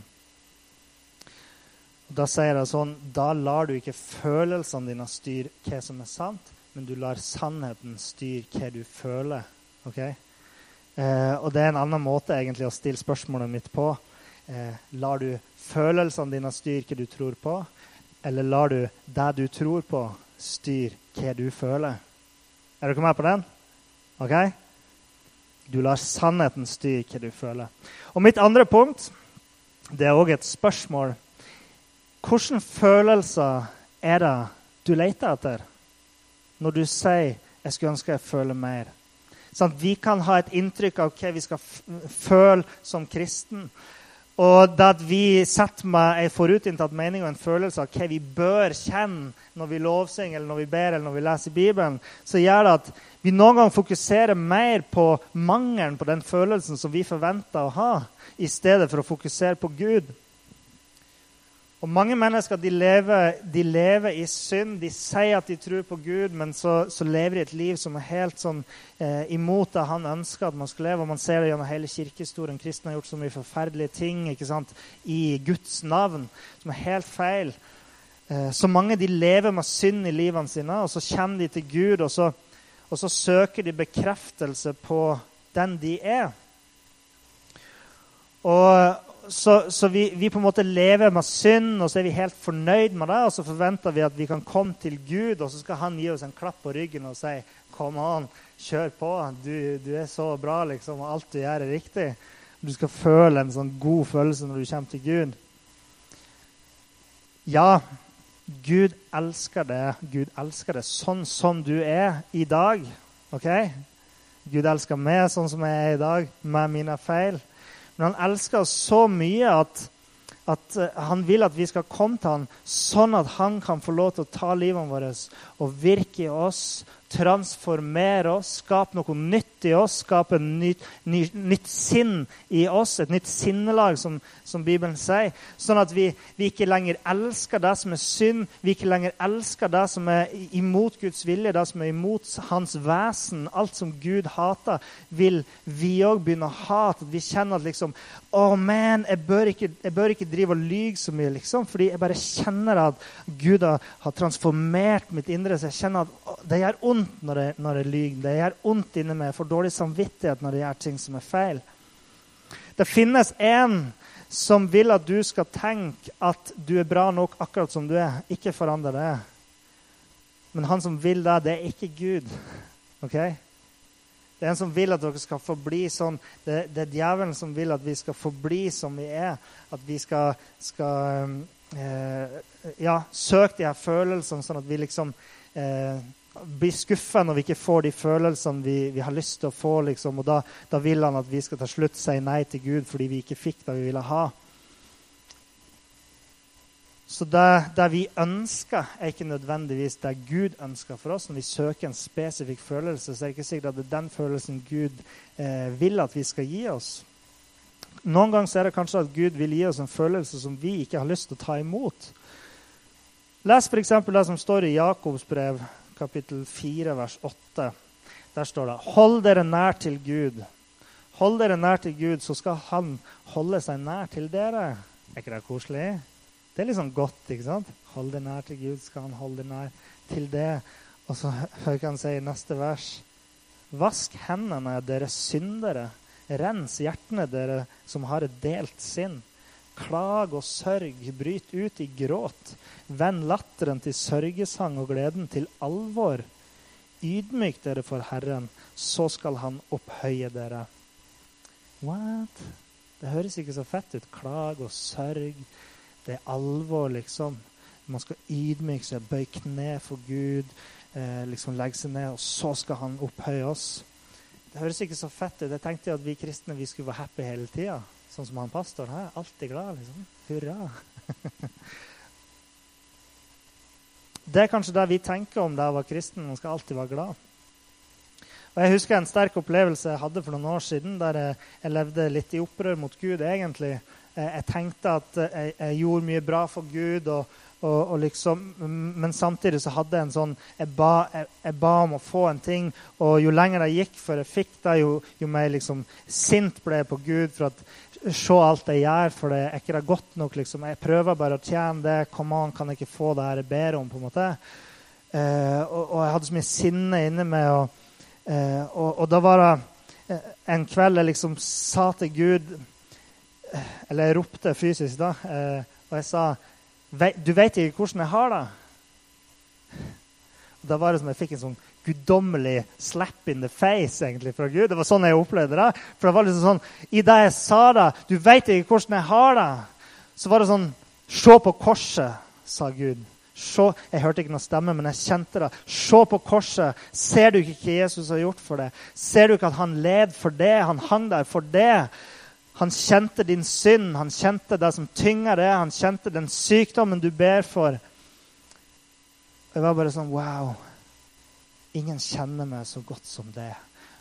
Da 2.09 2.25
sier 2.25 2.57
jeg 2.57 2.69
sånn 2.71 2.95
Da 3.13 3.27
lar 3.37 3.67
du 3.69 3.75
ikke 3.75 3.93
følelsene 3.93 4.89
dine 4.89 5.05
styre 5.05 5.51
hva 5.67 5.81
som 5.83 5.99
er 6.01 6.09
sant, 6.09 6.53
men 6.73 6.87
du 6.87 6.95
lar 6.97 7.19
sannheten 7.21 7.99
styre 8.01 8.47
hva 8.55 8.71
du 8.73 8.81
føler. 8.87 9.43
ok? 9.85 9.99
Eh, 9.99 11.35
og 11.37 11.51
det 11.53 11.61
er 11.65 11.73
en 11.73 11.83
annen 11.83 12.01
måte 12.01 12.37
egentlig 12.37 12.65
å 12.69 12.73
stille 12.73 12.99
spørsmålet 12.99 13.51
mitt 13.51 13.69
på. 13.71 13.91
Eh, 14.47 14.73
lar 14.97 15.19
du 15.21 15.35
følelsene 15.69 16.33
dine 16.33 16.51
styre 16.55 16.87
hva 16.87 16.97
du 16.97 17.05
tror 17.05 17.37
på, 17.43 17.59
eller 18.23 18.47
lar 18.47 18.73
du 18.73 18.81
det 19.05 19.29
du 19.37 19.45
tror 19.53 19.85
på, 19.85 20.07
styr 20.39 20.95
hva 21.17 21.33
du 21.37 21.47
føler. 21.51 21.99
Er 22.79 22.93
dere 22.93 23.03
med 23.03 23.15
på 23.15 23.25
den? 23.25 23.45
Ok? 24.19 24.35
Du 25.69 25.81
lar 25.85 25.99
sannheten 26.01 26.67
styre 26.67 27.05
hva 27.05 27.21
du 27.21 27.31
føler. 27.31 27.67
Og 28.15 28.23
mitt 28.23 28.39
andre 28.41 28.65
punkt 28.65 29.09
det 29.89 30.07
er 30.07 30.17
òg 30.17 30.33
et 30.33 30.45
spørsmål. 30.45 31.15
Hvilke 32.25 32.59
følelser 32.61 33.67
er 34.01 34.23
det 34.23 34.37
du 34.87 34.95
leter 34.95 35.33
etter 35.33 35.65
når 36.59 36.71
du 36.71 36.85
sier 36.85 37.35
'jeg 37.63 37.73
skulle 37.73 37.91
ønske 37.91 38.11
jeg 38.11 38.21
føler 38.21 38.53
mer'? 38.53 38.91
Sånn, 39.53 39.73
vi 39.79 39.95
kan 39.95 40.19
ha 40.19 40.37
et 40.39 40.53
inntrykk 40.53 40.99
av 40.99 41.13
hva 41.17 41.31
vi 41.33 41.41
skal 41.41 41.57
føle 42.09 42.63
som 42.83 43.07
kristen. 43.07 43.69
Og 44.39 44.71
det 44.71 44.85
at 44.85 45.01
vi 45.03 45.41
setter 45.43 45.87
med 45.91 46.21
en 46.21 46.31
forutinntatt 46.31 46.93
mening 46.95 47.25
og 47.25 47.33
en 47.33 47.39
følelse 47.39 47.83
av 47.83 47.89
hva 47.91 48.05
vi 48.07 48.21
bør 48.23 48.71
kjenne 48.77 49.33
når 49.59 49.67
vi 49.67 49.81
lovsynger, 49.83 50.37
eller 50.37 50.47
når 50.47 50.61
vi 50.61 50.69
ber 50.71 50.93
eller 50.93 51.03
når 51.03 51.17
vi 51.17 51.23
leser 51.25 51.55
Bibelen, 51.55 51.97
så 52.23 52.39
gjør 52.39 52.63
det 52.63 52.75
at 52.77 52.87
vi 53.25 53.33
noen 53.35 53.59
ganger 53.59 53.75
fokuserer 53.75 54.39
mer 54.39 54.85
på 54.87 55.09
mangelen 55.35 55.97
på 55.99 56.07
den 56.07 56.23
følelsen 56.23 56.79
som 56.79 56.93
vi 56.93 57.03
forventer 57.03 57.67
å 57.67 57.75
ha, 57.75 57.91
i 58.39 58.47
stedet 58.47 58.87
for 58.87 59.03
å 59.03 59.09
fokusere 59.09 59.59
på 59.59 59.73
Gud. 59.75 60.07
Og 61.79 61.87
Mange 61.87 62.15
mennesker 62.19 62.59
de 62.59 62.69
lever, 62.69 63.37
de 63.53 63.61
lever, 63.63 64.17
i 64.19 64.25
synd. 64.27 64.81
De 64.81 64.89
sier 64.91 65.37
at 65.37 65.47
de 65.47 65.55
tror 65.55 65.85
på 65.87 65.95
Gud, 65.95 66.35
men 66.35 66.51
så, 66.53 66.89
så 66.91 67.07
lever 67.07 67.37
de 67.37 67.45
et 67.45 67.53
liv 67.55 67.77
som 67.79 67.95
er 67.95 68.03
helt 68.09 68.41
sånn, 68.41 68.59
eh, 68.99 69.31
imot 69.31 69.71
det 69.77 69.85
han 69.87 70.09
ønsker 70.11 70.49
at 70.49 70.57
man 70.59 70.67
skal 70.67 70.89
leve. 70.89 71.05
Og 71.05 71.11
Man 71.13 71.21
ser 71.23 71.39
det 71.39 71.53
gjennom 71.53 71.69
hele 71.69 71.87
kirkehistorien. 71.87 72.59
Kristne 72.59 72.91
har 72.91 72.99
gjort 72.99 73.11
så 73.13 73.21
mye 73.21 73.31
forferdelige 73.31 73.95
ting 73.95 74.27
ikke 74.33 74.49
sant, 74.49 74.75
i 75.07 75.39
Guds 75.39 75.79
navn 75.87 76.27
som 76.59 76.75
er 76.75 76.83
helt 76.83 77.07
feil. 77.07 77.55
Eh, 78.27 78.51
så 78.51 78.67
mange 78.67 78.99
de 78.99 79.07
lever 79.07 79.55
med 79.55 79.63
synd 79.63 80.03
i 80.03 80.11
livene 80.11 80.51
sine, 80.51 80.83
og 80.83 80.91
så 80.91 80.99
kommer 81.15 81.45
de 81.45 81.47
til 81.47 81.69
Gud, 81.71 82.03
og 82.03 82.11
så, 82.11 82.31
og 82.89 82.99
så 82.99 83.07
søker 83.07 83.63
de 83.63 83.79
bekreftelse 83.85 84.75
på 84.83 85.03
den 85.55 85.79
de 85.79 85.95
er. 86.03 86.33
Og, 88.43 88.99
så, 89.29 89.71
så 89.71 89.87
vi, 89.87 90.09
vi, 90.15 90.29
på 90.29 90.39
en 90.39 90.45
måte 90.45 90.63
lever 90.65 91.11
med 91.13 91.25
synd, 91.25 91.77
og 91.81 91.91
så 91.91 91.99
er 91.99 92.07
vi 92.07 92.15
helt 92.15 92.35
fornøyd 92.37 92.95
med 92.97 93.11
det. 93.11 93.19
Og 93.27 93.33
så 93.35 93.45
forventer 93.45 93.93
vi 93.95 94.03
at 94.05 94.17
vi 94.17 94.27
kan 94.29 94.41
komme 94.45 94.75
til 94.81 94.97
Gud, 95.07 95.41
og 95.41 95.51
så 95.51 95.61
skal 95.61 95.79
han 95.83 95.99
gi 96.01 96.09
oss 96.13 96.25
en 96.25 96.35
klapp 96.35 96.59
på 96.63 96.73
ryggen 96.75 97.09
og 97.09 97.17
si 97.19 97.39
Kom 97.79 97.95
an, 98.01 98.25
kjør 98.59 98.89
på. 98.99 99.09
Du, 99.39 99.53
du, 99.85 99.93
er 99.95 100.07
så 100.11 100.33
bra, 100.41 100.65
liksom, 100.67 100.99
og 100.99 101.13
alt 101.13 101.29
du 101.31 101.37
gjør, 101.39 101.63
er 101.63 101.71
riktig. 101.71 102.07
Du 102.59 102.73
skal 102.75 102.91
føle 102.91 103.39
en 103.39 103.53
sånn 103.55 103.69
god 103.79 104.09
følelse 104.09 104.49
når 104.49 104.59
du 104.59 104.65
kommer 104.67 104.91
til 104.91 105.03
Gud. 105.05 105.37
Ja, 107.47 107.79
Gud 108.65 108.97
elsker 109.15 109.63
det. 109.69 109.85
Gud 110.11 110.33
elsker 110.43 110.75
det 110.75 110.83
sånn 110.89 111.23
som 111.29 111.63
du 111.63 111.77
er 111.79 112.19
i 112.35 112.43
dag. 112.43 112.83
ok? 113.31 113.47
Gud 114.49 114.67
elsker 114.67 114.99
meg 114.99 115.29
sånn 115.31 115.47
som 115.51 115.63
jeg 115.63 115.79
er 115.85 115.95
i 115.95 116.01
dag, 116.01 116.27
med 116.41 116.75
mine 116.75 116.97
feil. 116.99 117.39
Men 117.99 118.13
han 118.13 118.29
elsker 118.29 118.61
oss 118.63 118.71
så 118.71 119.03
mye 119.11 119.49
at, 119.51 119.81
at 120.47 120.77
eh, 120.79 121.01
han 121.09 121.25
vil 121.27 121.43
at 121.43 121.55
vi 121.57 121.67
skal 121.67 121.83
komme 121.83 122.15
til 122.15 122.31
ham, 122.31 122.45
sånn 122.63 123.17
at 123.19 123.35
han 123.35 123.59
kan 123.63 123.83
få 123.83 123.91
lov 123.97 124.13
til 124.15 124.23
å 124.23 124.31
ta 124.31 124.53
livet 124.55 124.87
vårt 124.87 125.25
og 125.59 125.75
virke 125.81 126.23
i 126.23 126.31
oss 126.31 126.85
transformere 127.09 128.35
oss, 128.37 128.59
skape 128.61 128.97
noe 128.97 129.15
nytt 129.17 129.65
i 129.65 129.73
oss, 129.73 129.99
skape 130.03 130.37
et 130.37 130.43
ny, 130.45 130.73
nytt 131.33 131.67
sinn 131.69 132.21
i 132.53 132.67
oss, 132.69 132.99
et 133.01 133.09
nytt 133.11 133.27
sinnelag, 133.27 133.97
som, 133.97 134.19
som 134.45 134.63
Bibelen 134.65 134.95
sier. 134.99 135.33
Sånn 135.57 135.81
at 135.81 135.93
vi, 135.95 136.09
vi, 136.37 136.51
ikke 136.51 136.69
lenger 136.69 136.99
elsker 137.09 137.61
det 137.63 137.73
som 137.81 137.95
er 137.95 138.01
synd, 138.03 138.45
vi 138.61 138.75
ikke 138.75 138.89
lenger 138.89 139.15
elsker 139.25 139.71
det 139.73 139.85
som 139.91 140.09
er 140.13 140.29
imot 140.55 140.99
Guds 141.01 141.25
vilje, 141.25 141.55
det 141.55 141.65
som 141.71 141.83
er 141.83 141.91
imot 141.93 142.29
hans 142.51 142.77
vesen. 142.85 143.47
Alt 143.57 143.79
som 143.79 143.95
Gud 144.03 144.29
hater, 144.37 144.77
vil 145.09 145.41
vi 145.65 145.97
òg 146.05 146.21
begynne 146.23 146.49
å 146.49 146.59
hate. 146.67 147.09
Vi 147.09 147.23
kjenner 147.25 147.57
at 147.57 147.65
liksom 147.65 147.95
oh 148.35 148.53
man, 148.53 149.07
jeg 149.09 149.23
bør, 149.25 149.49
ikke, 149.49 149.71
jeg 149.81 149.93
bør 149.95 150.13
ikke 150.13 150.29
drive 150.29 150.53
og 150.53 150.61
lyge 150.69 151.01
så 151.01 151.13
mye, 151.15 151.31
liksom. 151.33 151.65
Fordi 151.69 151.89
jeg 151.89 152.01
bare 152.01 152.17
kjenner 152.21 152.83
at 152.83 153.07
Gud 153.41 153.65
har 153.65 154.13
transformert 154.13 155.09
mitt 155.15 155.31
indre. 155.33 155.57
Så 155.57 155.71
jeg 155.71 155.79
kjenner 155.79 156.05
at 156.05 156.45
det 156.45 156.61
gjør 156.61 156.77
ondt 156.91 156.98
vondt 156.99 157.23
når 157.23 157.39
jeg, 157.39 157.53
når 157.57 157.79
jeg 157.79 157.89
lyver. 157.89 158.21
Det 158.23 158.35
gjør 158.37 158.55
vondt 158.63 158.99
inni 158.99 159.15
meg. 159.15 159.29
Jeg 159.29 159.37
får 159.37 159.49
dårlig 159.49 159.71
samvittighet 159.71 160.41
når 160.41 160.55
jeg 160.57 160.65
gjør 160.65 160.79
ting 160.85 160.99
som 160.99 161.15
er 161.15 161.25
feil. 161.25 161.61
Det 162.77 162.87
finnes 162.87 163.33
en 163.39 163.93
som 164.29 164.67
vil 164.69 164.91
at 164.93 165.05
du 165.07 165.17
skal 165.25 165.47
tenke 165.49 166.13
at 166.21 166.53
du 166.55 166.77
er 166.79 166.87
bra 166.87 167.09
nok 167.11 167.35
akkurat 167.39 167.71
som 167.71 167.87
du 167.87 167.95
er. 167.97 168.21
Ikke 168.29 168.53
forandre 168.53 168.93
det. 168.93 169.11
Men 170.53 170.65
han 170.69 170.81
som 170.81 170.97
vil 171.01 171.23
det, 171.23 171.43
det 171.45 171.53
er 171.53 171.69
ikke 171.69 171.91
Gud. 171.97 172.33
Ok? 173.05 173.15
Det 174.39 174.47
er 174.47 174.53
en 174.53 174.59
som 174.59 174.71
vil 174.71 174.95
at 174.95 175.01
dere 175.01 175.19
skal 175.19 175.41
forbli 175.43 175.81
sånn. 175.91 176.19
Det, 176.45 176.69
det 176.73 176.85
er 176.85 176.93
djevelen 176.93 177.33
som 177.35 177.51
vil 177.55 177.73
at 177.75 177.83
vi 177.83 177.95
skal 177.99 178.15
forbli 178.15 178.69
som 178.71 178.95
vi 178.97 179.09
er. 179.11 179.35
At 179.73 179.81
vi 179.85 179.97
skal, 179.99 180.31
skal 180.63 181.33
eh, 181.75 182.39
ja, 182.79 183.01
søke 183.11 183.59
de 183.59 183.67
her 183.67 183.75
følelsene, 183.77 184.45
sånn 184.45 184.61
at 184.61 184.69
vi 184.69 184.79
liksom 184.79 185.11
eh, 185.59 185.99
blir 186.43 186.73
skuffa 186.75 187.23
når 187.23 187.37
vi 187.37 187.45
ikke 187.45 187.59
får 187.59 187.85
de 187.85 187.91
følelsene 187.95 188.63
vi, 188.65 188.77
vi 188.95 189.03
har 189.03 189.15
lyst 189.15 189.39
til 189.41 189.49
å 189.49 189.55
få. 189.55 189.79
Liksom. 189.89 190.21
Og 190.21 190.27
da, 190.27 190.41
da, 190.71 190.81
vil 190.83 191.03
han 191.05 191.17
at 191.19 191.29
vi 191.29 191.41
skal 191.45 191.59
ta 191.61 191.67
slutt 191.69 191.97
si 191.99 192.19
nei 192.23 192.43
til 192.49 192.63
Gud 192.65 192.87
fordi 192.89 193.09
vi 193.11 193.23
ikke 193.23 193.39
fikk 193.39 193.65
det 193.65 193.75
vi 193.77 193.89
ville 193.89 194.05
ha. 194.09 194.27
Så 197.09 197.25
det, 197.25 197.73
det, 197.73 197.87
vi 197.89 198.03
ønsker, 198.21 198.91
er 199.01 199.09
ikke 199.09 199.25
nødvendigvis 199.25 199.97
det 200.03 200.13
Gud 200.29 200.59
ønsker 200.61 200.99
for 201.01 201.15
oss. 201.15 201.25
Når 201.29 201.39
vi 201.39 201.45
søker 201.47 201.89
en 201.89 201.97
spesifikk 201.97 202.61
følelse, 202.61 203.15
så 203.15 203.25
er 203.25 203.31
det 203.31 203.37
ikke 203.39 203.47
sikkert 203.47 203.71
at 203.71 203.79
det 203.79 203.85
er 203.87 203.95
den 203.95 204.09
følelsen 204.13 204.59
Gud 204.69 205.01
eh, 205.41 205.79
vil 205.79 205.99
at 205.99 206.13
vi 206.15 206.23
skal 206.23 206.45
gi 206.45 206.67
oss. 206.69 206.99
Noen 208.03 208.31
ganger 208.31 208.59
er 208.59 208.69
det 208.69 208.75
kanskje 208.77 209.01
at 209.01 209.09
Gud 209.15 209.41
vil 209.41 209.57
gi 209.57 209.65
oss 209.67 209.81
en 209.81 209.89
følelse 209.89 210.39
som 210.39 210.53
vi 210.61 210.83
ikke 210.83 211.01
har 211.01 211.09
lyst 211.09 211.31
til 211.31 211.39
å 211.39 211.43
ta 211.43 211.57
imot. 211.59 212.11
Les 213.49 213.67
f.eks. 213.71 213.93
det 214.05 214.25
som 214.27 214.37
står 214.37 214.67
i 214.67 214.75
Jakobs 214.75 215.25
brev, 215.27 215.59
kapittel 215.99 216.45
4, 216.47 216.95
vers 216.95 217.17
8. 217.27 217.69
Der 218.35 218.47
står 218.47 218.71
det 218.71 218.77
Hold 218.95 219.21
dere 219.25 219.43
nær 219.43 219.75
til 219.79 219.99
Gud. 220.03 220.39
Hold 221.19 221.39
dere 221.41 221.57
nær 221.59 221.81
til 221.83 221.95
Gud, 221.97 222.23
så 222.23 222.35
skal 222.37 222.59
Han 222.69 222.93
holde 223.33 223.59
seg 223.61 223.81
nær 223.83 224.07
til 224.11 224.29
dere. 224.31 224.77
Er 225.11 225.19
ikke 225.19 225.35
det 225.35 225.43
koselig? 225.47 225.87
Det 226.55 226.63
er 226.63 226.75
sånn 226.77 226.93
godt. 226.95 227.19
ikke 227.27 227.47
sant? 227.47 227.67
Hold 227.95 228.13
dere 228.13 228.27
nær 228.29 228.47
til 228.47 228.59
Gud, 228.61 228.79
skal 228.83 229.09
Han 229.09 229.17
holde 229.19 229.43
dere 229.43 229.51
nær 229.51 229.71
til 230.09 230.29
det. 230.31 230.61
Og 231.09 231.17
så 231.17 231.33
hører 231.65 231.85
han 231.87 231.99
si 231.99 232.15
i 232.15 232.23
neste 232.23 232.57
vers 232.57 232.89
Vask 233.69 234.15
hendene, 234.25 234.79
dere 234.81 235.09
syndere. 235.13 235.89
Rens 236.29 236.79
hjertene, 236.81 237.27
dere 237.29 237.63
som 237.89 238.05
har 238.09 238.25
et 238.25 238.39
delt 238.41 238.81
sinn. 238.81 239.19
Klag 239.79 240.33
og 240.35 240.43
sørg, 240.43 240.97
bryt 241.17 241.53
ut 241.53 241.81
i 241.81 241.87
gråt. 242.01 242.55
Vend 242.87 243.25
latteren 243.29 243.79
til 243.83 243.95
sørgesang 243.95 244.79
og 244.81 244.89
gleden 244.91 245.29
til 245.31 245.47
alvor. 245.63 246.23
Ydmyk 247.05 247.61
dere 247.63 247.83
for 247.85 248.03
Herren, 248.09 248.49
så 248.75 249.07
skal 249.09 249.39
Han 249.39 249.61
opphøye 249.71 250.29
dere. 250.33 250.65
What? 251.81 252.41
Det 252.99 253.13
høres 253.13 253.37
ikke 253.39 253.55
så 253.55 253.63
fett 253.63 253.95
ut. 253.95 254.09
Klag 254.11 254.59
og 254.59 254.71
sørg. 254.75 255.37
Det 256.05 256.17
er 256.17 256.25
alvor, 256.27 256.89
liksom. 256.91 257.37
Man 257.89 258.03
skal 258.03 258.19
ydmyke 258.29 258.85
seg, 258.85 259.05
bøye 259.09 259.29
kne 259.31 259.77
for 259.81 260.01
Gud, 260.05 260.49
eh, 260.93 261.23
liksom 261.29 261.55
legge 261.57 261.79
seg 261.79 261.93
ned, 261.95 262.11
og 262.13 262.19
så 262.19 262.53
skal 262.53 262.81
Han 262.83 262.99
opphøye 263.01 263.45
oss. 263.47 263.83
Det 264.51 264.59
høres 264.59 264.81
ikke 264.81 264.97
så 264.97 265.09
fett 265.09 265.43
ut. 265.43 265.51
Jeg 265.51 265.61
tenkte 265.61 265.93
at 265.93 266.05
vi 266.05 266.17
kristne 266.17 266.57
vi 266.57 266.65
skulle 266.65 266.89
være 266.89 267.03
happy 267.05 267.23
hele 267.23 267.47
tida. 267.47 267.79
Sånn 268.19 268.33
som 268.33 268.39
han 268.41 268.49
pastoren 268.51 268.91
her. 268.91 269.05
Alltid 269.15 269.47
glad, 269.47 269.77
liksom. 269.79 269.99
Hurra. 270.27 270.55
det 274.33 274.41
er 274.43 274.51
kanskje 274.51 274.75
det 274.75 274.83
vi 274.91 274.97
tenker 274.99 275.39
om 275.45 275.55
da 275.55 275.69
jeg 275.69 275.75
var 275.77 275.87
kristen. 275.87 276.25
Man 276.27 276.35
skal 276.35 276.57
alltid 276.57 276.75
være 276.81 276.91
glad. 276.97 277.21
Og 278.57 278.59
Jeg 278.65 278.73
husker 278.75 278.97
en 278.97 279.07
sterk 279.07 279.39
opplevelse 279.39 279.93
jeg 279.93 280.01
hadde 280.03 280.25
for 280.25 280.35
noen 280.35 280.51
år 280.51 280.65
siden, 280.67 280.99
der 280.99 281.21
jeg, 281.21 281.39
jeg 281.63 281.75
levde 281.77 282.09
litt 282.11 282.35
i 282.35 282.43
opprør 282.43 282.75
mot 282.81 282.99
Gud, 282.99 283.23
egentlig. 283.23 283.77
Jeg, 284.17 284.27
jeg 284.33 284.47
tenkte 284.51 284.97
at 284.99 285.21
jeg, 285.23 285.53
jeg, 285.53 285.79
gjorde 285.79 286.09
mye 286.11 286.25
bra 286.33 286.43
for 286.51 286.67
Gud, 286.67 287.07
og, 287.07 287.39
og, 287.61 287.79
og 287.93 287.99
liksom, 287.99 288.41
men 288.99 289.13
samtidig 289.15 289.61
så 289.63 289.73
hadde 289.75 289.97
jeg 289.97 290.07
en 290.07 290.13
sånn 290.15 290.35
jeg 290.57 290.71
ba, 290.77 290.93
jeg 291.43 291.55
ba, 291.59 291.73
om 291.83 291.97
å 291.97 292.03
få 292.03 292.25
en 292.29 292.39
ting, 292.43 292.69
og 293.03 293.17
jo 293.23 293.33
lenger 293.35 293.65
det 293.65 293.73
gikk 293.73 293.99
før 293.99 294.21
jeg 294.23 294.31
fikk 294.31 294.53
det, 294.63 294.77
jo, 294.81 294.93
jo 295.19 295.31
mer 295.31 295.51
liksom 295.51 295.83
sint 296.07 296.61
ble 296.63 296.81
jeg 296.81 296.89
på 296.89 296.99
Gud 297.03 297.35
for 297.35 297.49
at 297.49 297.63
se 298.07 298.35
alt 298.39 298.69
jeg 298.71 298.83
gjør, 298.85 299.13
for 299.15 299.33
det 299.33 299.39
er 299.43 299.59
ikke 299.59 299.75
det 299.75 299.85
godt 299.87 300.17
nok. 300.19 300.35
Liksom. 300.39 300.65
Jeg 300.69 300.79
prøver 300.79 301.17
bare 301.19 301.39
å 301.39 301.43
tjene 301.43 301.83
det. 301.83 301.97
Kom 302.13 302.31
on, 302.35 302.53
kan 302.55 302.71
jeg 302.71 302.79
ikke 302.79 302.93
få 302.93 303.13
det 303.17 303.25
her 303.27 303.41
jeg 303.41 303.49
ber 303.49 303.79
om? 303.79 303.89
på 303.89 303.99
en 303.99 304.05
måte. 304.07 304.27
Eh, 305.09 305.61
og, 305.65 305.83
og, 305.83 305.99
jeg 306.03 306.13
hadde 306.13 306.29
så 306.29 306.37
mye 306.37 306.47
sinne 306.47 307.01
inni 307.07 307.25
meg. 307.27 307.49
Og, 307.57 308.05
eh, 308.29 308.63
og, 308.69 308.89
og, 308.93 309.05
da 309.11 309.21
var 309.25 309.43
det 309.43 309.51
eh, 310.15 310.29
en 310.55 310.65
kveld 310.69 311.01
jeg 311.01 311.09
liksom 311.09 311.35
sa 311.43 311.89
til 311.97 312.13
Gud 312.13 312.53
eh, 312.55 313.73
Eller 313.89 314.09
jeg 314.09 314.17
ropte 314.19 314.55
fysisk, 314.57 314.99
da. 315.01 315.13
Eh, 315.25 315.75
og 315.89 315.97
jeg 315.97 316.05
sa 316.05 316.23
Du 316.89 317.33
vet 317.33 317.57
ikke 317.57 317.81
hvordan 317.83 318.05
jeg 318.05 318.13
har 318.13 318.35
det? 318.35 318.45
Da 320.69 320.77
var 320.77 320.93
det 320.93 321.01
som 321.01 321.09
jeg 321.11 321.19
fikk 321.19 321.35
en 321.35 321.43
sånn 321.47 321.59
guddommelig 321.85 322.63
slap 322.77 323.29
in 323.31 323.41
the 323.41 323.49
face 323.49 324.05
egentlig 324.05 324.35
fra 324.35 324.47
Gud. 324.47 324.69
Det 324.69 324.77
var 324.77 324.87
sånn 324.87 325.07
jeg 325.07 325.17
opplevde 325.17 325.57
det. 325.59 325.69
For 325.97 326.09
det 326.09 326.15
var 326.15 326.27
liksom 326.27 326.45
sånn, 326.45 326.63
I 326.91 327.03
det 327.05 327.19
jeg 327.23 327.35
sa 327.37 327.61
det 327.75 327.87
Du 328.09 328.17
veit 328.21 328.49
ikke 328.49 328.75
hvordan 328.75 328.97
jeg 328.99 329.09
har 329.11 329.39
det. 329.39 329.51
Så 330.19 330.31
var 330.31 330.43
det 330.43 330.51
sånn 330.51 330.69
Se 331.09 331.39
på 331.41 331.55
korset, 331.57 332.19
sa 332.45 332.67
Gud. 332.69 332.99
Se, 333.33 333.65
jeg 333.89 334.03
hørte 334.03 334.21
ikke 334.21 334.33
noe 334.35 334.43
stemme, 334.43 334.75
men 334.77 334.85
jeg 334.91 334.99
kjente 334.99 335.41
det. 335.41 335.47
Se 335.65 336.03
på 336.11 336.19
korset. 336.21 336.77
Ser 336.93 337.31
du 337.33 337.39
ikke 337.39 337.55
hva 337.63 337.77
Jesus 337.79 338.11
har 338.13 338.21
gjort 338.21 338.43
for 338.43 338.61
deg? 338.61 338.83
Ser 338.93 339.29
du 339.29 339.37
ikke 339.37 339.49
at 339.49 339.57
han 339.57 339.77
led 339.81 340.13
for 340.13 340.35
det? 340.35 340.57
Han 340.69 340.81
hang 340.89 341.07
der 341.09 341.25
for 341.25 341.41
det. 341.41 341.87
Han 342.59 342.73
kjente 342.75 343.23
din 343.23 343.45
synd, 343.47 343.95
han 343.95 344.11
kjente 344.11 344.59
det 344.59 344.73
som 344.75 344.89
tynger 344.91 345.39
det, 345.39 345.47
han 345.47 345.71
kjente 345.71 346.11
den 346.11 346.27
sykdommen 346.27 346.99
du 346.99 347.07
ber 347.15 347.45
for. 347.47 347.77
Jeg 349.55 349.63
var 349.63 349.77
bare 349.77 349.93
sånn 349.95 350.11
Wow. 350.11 350.57
Ingen 351.77 351.99
kjenner 352.01 352.47
meg 352.49 352.65
så 352.65 352.81
godt 352.81 353.05
som 353.05 353.27
det. 353.35 353.51